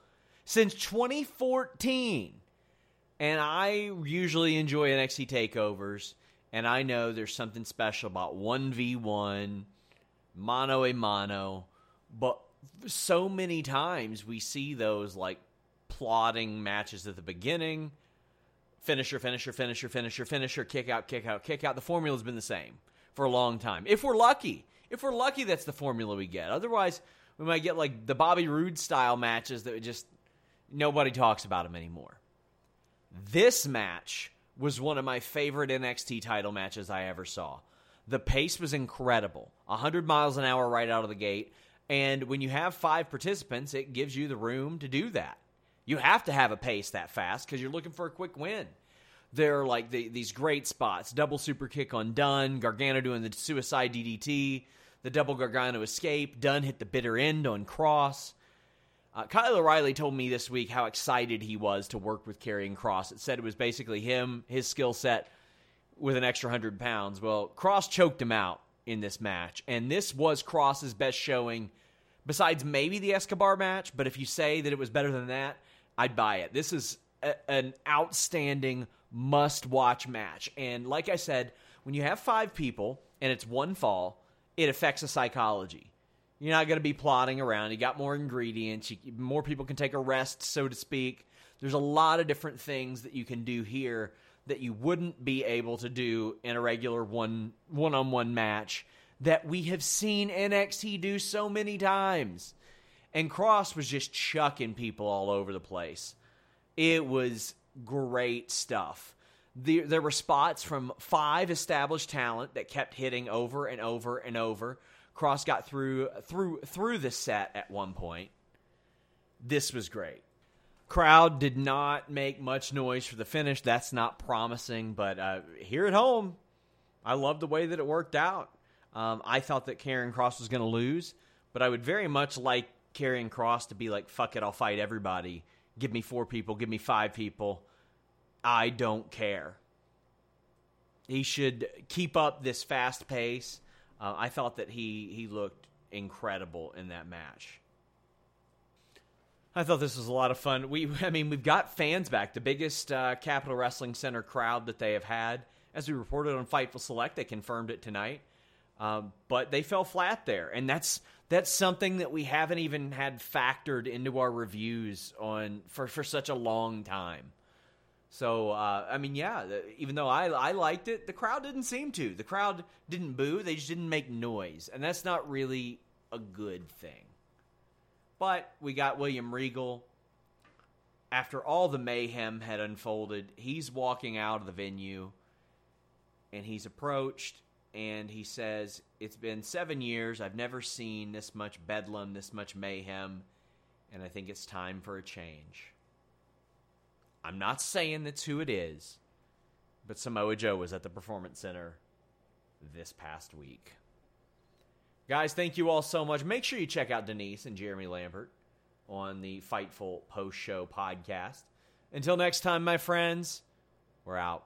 since 0.51 0.73
2014. 0.73 2.33
And 3.21 3.39
I 3.39 3.91
usually 4.03 4.57
enjoy 4.57 4.89
NXT 4.89 5.29
takeovers, 5.29 6.13
and 6.51 6.67
I 6.67 6.83
know 6.83 7.13
there's 7.13 7.33
something 7.33 7.63
special 7.63 8.07
about 8.07 8.37
1v1, 8.37 9.63
mano 10.35 10.83
a 10.83 10.91
mano, 10.91 11.67
but 12.19 12.37
so 12.85 13.29
many 13.29 13.63
times 13.63 14.27
we 14.27 14.41
see 14.41 14.73
those 14.73 15.15
like 15.15 15.39
plotting 15.87 16.61
matches 16.61 17.07
at 17.07 17.15
the 17.15 17.21
beginning 17.21 17.91
finisher, 18.81 19.19
finisher, 19.19 19.53
finisher, 19.53 19.87
finisher, 19.87 20.25
finisher, 20.25 20.65
kick 20.65 20.89
out, 20.89 21.07
kick 21.07 21.25
out, 21.25 21.43
kick 21.43 21.63
out. 21.63 21.75
The 21.75 21.81
formula's 21.81 22.23
been 22.23 22.35
the 22.35 22.41
same 22.41 22.73
for 23.13 23.23
a 23.23 23.29
long 23.29 23.57
time. 23.57 23.85
If 23.87 24.03
we're 24.03 24.17
lucky, 24.17 24.65
if 24.89 25.01
we're 25.01 25.15
lucky, 25.15 25.45
that's 25.45 25.63
the 25.63 25.71
formula 25.71 26.15
we 26.15 26.27
get. 26.27 26.49
Otherwise, 26.49 26.99
we 27.37 27.45
might 27.45 27.63
get 27.63 27.77
like 27.77 28.05
the 28.05 28.15
Bobby 28.15 28.49
Roode 28.49 28.77
style 28.77 29.15
matches 29.15 29.63
that 29.63 29.75
would 29.75 29.83
just 29.83 30.05
nobody 30.71 31.11
talks 31.11 31.45
about 31.45 31.65
him 31.65 31.75
anymore. 31.75 32.19
This 33.31 33.67
match 33.67 34.31
was 34.57 34.79
one 34.79 34.97
of 34.97 35.05
my 35.05 35.19
favorite 35.19 35.69
NXT 35.69 36.21
title 36.21 36.51
matches 36.51 36.89
I 36.89 37.05
ever 37.05 37.25
saw. 37.25 37.59
The 38.07 38.19
pace 38.19 38.59
was 38.59 38.73
incredible 38.73 39.51
100 39.65 40.05
miles 40.05 40.37
an 40.37 40.43
hour 40.43 40.67
right 40.67 40.89
out 40.89 41.03
of 41.03 41.09
the 41.09 41.15
gate. 41.15 41.53
And 41.89 42.23
when 42.23 42.41
you 42.41 42.49
have 42.49 42.75
five 42.75 43.09
participants, 43.09 43.73
it 43.73 43.93
gives 43.93 44.15
you 44.15 44.27
the 44.27 44.37
room 44.37 44.79
to 44.79 44.87
do 44.87 45.09
that. 45.11 45.37
You 45.85 45.97
have 45.97 46.23
to 46.25 46.31
have 46.31 46.51
a 46.51 46.57
pace 46.57 46.91
that 46.91 47.11
fast 47.11 47.47
because 47.47 47.61
you're 47.61 47.71
looking 47.71 47.91
for 47.91 48.05
a 48.05 48.11
quick 48.11 48.37
win. 48.37 48.67
There 49.33 49.61
are 49.61 49.65
like 49.65 49.91
the, 49.91 50.09
these 50.09 50.31
great 50.31 50.67
spots 50.67 51.11
double 51.11 51.37
super 51.37 51.67
kick 51.67 51.93
on 51.93 52.13
Dunne, 52.13 52.59
Gargano 52.59 53.01
doing 53.01 53.21
the 53.21 53.31
suicide 53.33 53.93
DDT, 53.93 54.65
the 55.03 55.09
double 55.09 55.35
Gargano 55.35 55.81
escape, 55.81 56.39
Dunne 56.39 56.63
hit 56.63 56.79
the 56.79 56.85
bitter 56.85 57.17
end 57.17 57.47
on 57.47 57.65
Kross. 57.65 58.33
Uh, 59.13 59.25
Kyle 59.25 59.57
O'Reilly 59.57 59.93
told 59.93 60.13
me 60.13 60.29
this 60.29 60.49
week 60.49 60.69
how 60.69 60.85
excited 60.85 61.43
he 61.43 61.57
was 61.57 61.89
to 61.89 61.97
work 61.97 62.25
with 62.25 62.39
Karrion 62.39 62.75
Kross. 62.75 63.11
It 63.11 63.19
said 63.19 63.39
it 63.39 63.43
was 63.43 63.55
basically 63.55 63.99
him, 63.99 64.45
his 64.47 64.67
skill 64.67 64.93
set, 64.93 65.29
with 65.97 66.15
an 66.15 66.23
extra 66.23 66.47
100 66.47 66.79
pounds. 66.79 67.21
Well, 67.21 67.51
Kross 67.55 67.89
choked 67.89 68.21
him 68.21 68.31
out 68.31 68.61
in 68.85 69.01
this 69.01 69.19
match, 69.19 69.63
and 69.67 69.91
this 69.91 70.15
was 70.15 70.41
Kross's 70.41 70.93
best 70.93 71.17
showing 71.17 71.69
besides 72.25 72.63
maybe 72.63 72.99
the 72.99 73.13
Escobar 73.13 73.57
match. 73.57 73.95
But 73.95 74.07
if 74.07 74.17
you 74.17 74.25
say 74.25 74.61
that 74.61 74.71
it 74.71 74.79
was 74.79 74.89
better 74.89 75.11
than 75.11 75.27
that, 75.27 75.57
I'd 75.97 76.15
buy 76.15 76.37
it. 76.37 76.53
This 76.53 76.71
is 76.71 76.97
a, 77.21 77.35
an 77.51 77.73
outstanding 77.87 78.87
must 79.11 79.65
watch 79.65 80.07
match. 80.07 80.49
And 80.55 80.87
like 80.87 81.09
I 81.09 81.17
said, 81.17 81.51
when 81.83 81.93
you 81.95 82.03
have 82.03 82.19
five 82.19 82.53
people 82.53 83.01
and 83.19 83.31
it's 83.31 83.45
one 83.45 83.75
fall, 83.75 84.23
it 84.55 84.69
affects 84.69 85.01
the 85.01 85.07
psychology. 85.07 85.90
You're 86.41 86.55
not 86.55 86.67
going 86.67 86.79
to 86.79 86.83
be 86.83 86.93
plotting 86.93 87.39
around. 87.39 87.69
You 87.69 87.77
got 87.77 87.99
more 87.99 88.15
ingredients. 88.15 88.89
You, 88.89 88.97
more 89.15 89.43
people 89.43 89.63
can 89.63 89.75
take 89.75 89.93
a 89.93 89.99
rest, 89.99 90.41
so 90.41 90.67
to 90.67 90.73
speak. 90.75 91.29
There's 91.59 91.73
a 91.73 91.77
lot 91.77 92.19
of 92.19 92.25
different 92.25 92.59
things 92.59 93.03
that 93.03 93.13
you 93.13 93.23
can 93.23 93.43
do 93.43 93.61
here 93.61 94.11
that 94.47 94.59
you 94.59 94.73
wouldn't 94.73 95.23
be 95.23 95.43
able 95.43 95.77
to 95.77 95.87
do 95.87 96.37
in 96.43 96.55
a 96.55 96.61
regular 96.61 97.03
one 97.03 97.53
one 97.69 97.93
on 97.93 98.09
one 98.09 98.33
match 98.33 98.87
that 99.19 99.45
we 99.45 99.61
have 99.65 99.83
seen 99.83 100.31
NXT 100.31 100.99
do 100.99 101.19
so 101.19 101.47
many 101.47 101.77
times. 101.77 102.55
And 103.13 103.29
Kross 103.29 103.75
was 103.75 103.87
just 103.87 104.11
chucking 104.11 104.73
people 104.73 105.05
all 105.05 105.29
over 105.29 105.53
the 105.53 105.59
place. 105.59 106.15
It 106.75 107.05
was 107.05 107.53
great 107.85 108.49
stuff. 108.49 109.15
The, 109.55 109.81
there 109.81 110.01
were 110.01 110.09
spots 110.09 110.63
from 110.63 110.91
five 110.97 111.51
established 111.51 112.09
talent 112.09 112.55
that 112.55 112.67
kept 112.67 112.95
hitting 112.95 113.29
over 113.29 113.67
and 113.67 113.79
over 113.79 114.17
and 114.17 114.35
over. 114.35 114.79
Kross 115.15 115.45
got 115.45 115.67
through 115.67 116.09
through 116.23 116.61
through 116.65 116.97
the 116.97 117.11
set 117.11 117.51
at 117.55 117.69
one 117.69 117.93
point. 117.93 118.29
This 119.45 119.73
was 119.73 119.89
great. 119.89 120.21
Crowd 120.87 121.39
did 121.39 121.57
not 121.57 122.11
make 122.11 122.41
much 122.41 122.73
noise 122.73 123.05
for 123.05 123.15
the 123.15 123.25
finish. 123.25 123.61
That's 123.61 123.93
not 123.93 124.19
promising, 124.19 124.93
but 124.93 125.19
uh, 125.19 125.39
here 125.59 125.85
at 125.87 125.93
home, 125.93 126.35
I 127.05 127.13
love 127.13 127.39
the 127.39 127.47
way 127.47 127.67
that 127.67 127.79
it 127.79 127.85
worked 127.85 128.15
out. 128.15 128.49
Um, 128.93 129.21
I 129.23 129.39
thought 129.39 129.67
that 129.67 129.79
Karrion 129.79 130.13
Kross 130.13 130.39
was 130.39 130.49
going 130.49 130.61
to 130.61 130.67
lose, 130.67 131.13
but 131.53 131.61
I 131.61 131.69
would 131.69 131.81
very 131.81 132.09
much 132.09 132.37
like 132.37 132.67
Karrion 132.93 133.29
Kross 133.29 133.69
to 133.69 133.75
be 133.75 133.89
like, 133.89 134.09
"Fuck 134.09 134.35
it, 134.35 134.43
I'll 134.43 134.51
fight 134.51 134.79
everybody. 134.79 135.43
Give 135.79 135.93
me 135.93 136.01
four 136.01 136.25
people, 136.25 136.55
give 136.55 136.69
me 136.69 136.77
five 136.77 137.13
people. 137.13 137.63
I 138.43 138.69
don't 138.69 139.09
care." 139.11 139.55
he 141.11 141.23
should 141.23 141.67
keep 141.89 142.15
up 142.15 142.41
this 142.41 142.63
fast 142.63 143.07
pace. 143.07 143.59
Uh, 144.01 144.15
I 144.17 144.29
thought 144.29 144.57
that 144.57 144.69
he 144.69 145.13
he 145.15 145.27
looked 145.27 145.67
incredible 145.91 146.73
in 146.75 146.89
that 146.89 147.07
match. 147.07 147.61
I 149.53 149.63
thought 149.63 149.79
this 149.81 149.97
was 149.97 150.07
a 150.07 150.13
lot 150.13 150.31
of 150.31 150.37
fun. 150.37 150.69
We, 150.69 150.89
I 151.01 151.09
mean, 151.09 151.29
we've 151.29 151.43
got 151.43 151.77
fans 151.77 152.09
back, 152.09 152.33
the 152.33 152.41
biggest 152.41 152.91
uh, 152.91 153.15
Capitol 153.15 153.55
Wrestling 153.55 153.93
Center 153.93 154.23
crowd 154.23 154.65
that 154.65 154.79
they 154.79 154.93
have 154.93 155.03
had. 155.03 155.43
As 155.73 155.87
we 155.87 155.93
reported 155.93 156.35
on 156.35 156.45
Fightful 156.45 156.79
Select, 156.79 157.15
they 157.15 157.23
confirmed 157.23 157.69
it 157.69 157.81
tonight. 157.81 158.21
Um, 158.79 159.13
but 159.27 159.51
they 159.51 159.61
fell 159.61 159.83
flat 159.83 160.25
there, 160.25 160.49
and 160.49 160.67
that's 160.67 161.01
that's 161.29 161.53
something 161.53 161.97
that 161.97 162.11
we 162.11 162.23
haven't 162.23 162.57
even 162.59 162.91
had 162.91 163.19
factored 163.19 163.87
into 163.87 164.17
our 164.17 164.31
reviews 164.31 165.13
on 165.19 165.61
for 165.67 165.85
for 165.85 166.03
such 166.03 166.29
a 166.29 166.35
long 166.35 166.83
time. 166.83 167.31
So 168.11 168.51
uh, 168.51 168.85
I 168.89 168.97
mean, 168.97 169.15
yeah, 169.15 169.45
even 169.77 169.95
though 169.95 170.09
I 170.09 170.27
I 170.27 170.51
liked 170.51 170.87
it, 170.87 171.07
the 171.07 171.13
crowd 171.13 171.43
didn't 171.43 171.63
seem 171.63 171.91
to. 171.93 172.13
The 172.13 172.23
crowd 172.23 172.63
didn't 172.89 173.13
boo; 173.13 173.41
they 173.41 173.55
just 173.55 173.69
didn't 173.69 173.89
make 173.89 174.09
noise, 174.09 174.69
and 174.71 174.83
that's 174.83 175.05
not 175.05 175.29
really 175.29 175.79
a 176.11 176.19
good 176.19 176.69
thing. 176.69 177.05
But 178.19 178.51
we 178.59 178.73
got 178.73 178.99
William 178.99 179.33
Regal. 179.33 179.85
After 181.11 181.43
all 181.43 181.67
the 181.67 181.77
mayhem 181.77 182.39
had 182.39 182.59
unfolded, 182.59 183.31
he's 183.35 183.71
walking 183.71 184.17
out 184.17 184.39
of 184.39 184.45
the 184.45 184.53
venue 184.53 185.11
and 186.31 186.45
he's 186.45 186.65
approached 186.65 187.41
and 187.73 188.09
he 188.09 188.23
says, 188.23 188.81
It's 188.99 189.15
been 189.15 189.43
seven 189.43 189.81
years. 189.81 190.21
I've 190.21 190.35
never 190.35 190.61
seen 190.61 191.11
this 191.11 191.33
much 191.33 191.65
bedlam, 191.65 192.13
this 192.13 192.33
much 192.33 192.55
mayhem, 192.55 193.23
and 193.93 194.03
I 194.03 194.07
think 194.07 194.29
it's 194.29 194.45
time 194.45 194.81
for 194.81 194.97
a 194.97 195.01
change. 195.01 195.73
I'm 197.23 197.37
not 197.37 197.61
saying 197.61 198.03
that's 198.03 198.23
who 198.23 198.39
it 198.39 198.49
is, 198.49 198.97
but 199.87 199.97
Samoa 199.97 200.35
Joe 200.35 200.55
was 200.55 200.73
at 200.73 200.83
the 200.83 200.89
Performance 200.89 201.39
Center 201.39 201.77
this 202.73 202.93
past 202.93 203.33
week. 203.33 203.73
Guys, 205.07 205.33
thank 205.33 205.57
you 205.57 205.69
all 205.69 205.81
so 205.81 206.05
much. 206.05 206.23
Make 206.23 206.43
sure 206.43 206.57
you 206.59 206.65
check 206.65 206.89
out 206.89 207.05
Denise 207.05 207.45
and 207.45 207.57
Jeremy 207.57 207.87
Lambert 207.87 208.31
on 208.87 209.21
the 209.21 209.41
Fightful 209.41 210.07
Post 210.07 210.37
Show 210.37 210.67
podcast. 210.67 211.43
Until 211.93 212.17
next 212.17 212.41
time, 212.41 212.63
my 212.63 212.77
friends, 212.77 213.41
we're 214.05 214.17
out. 214.17 214.45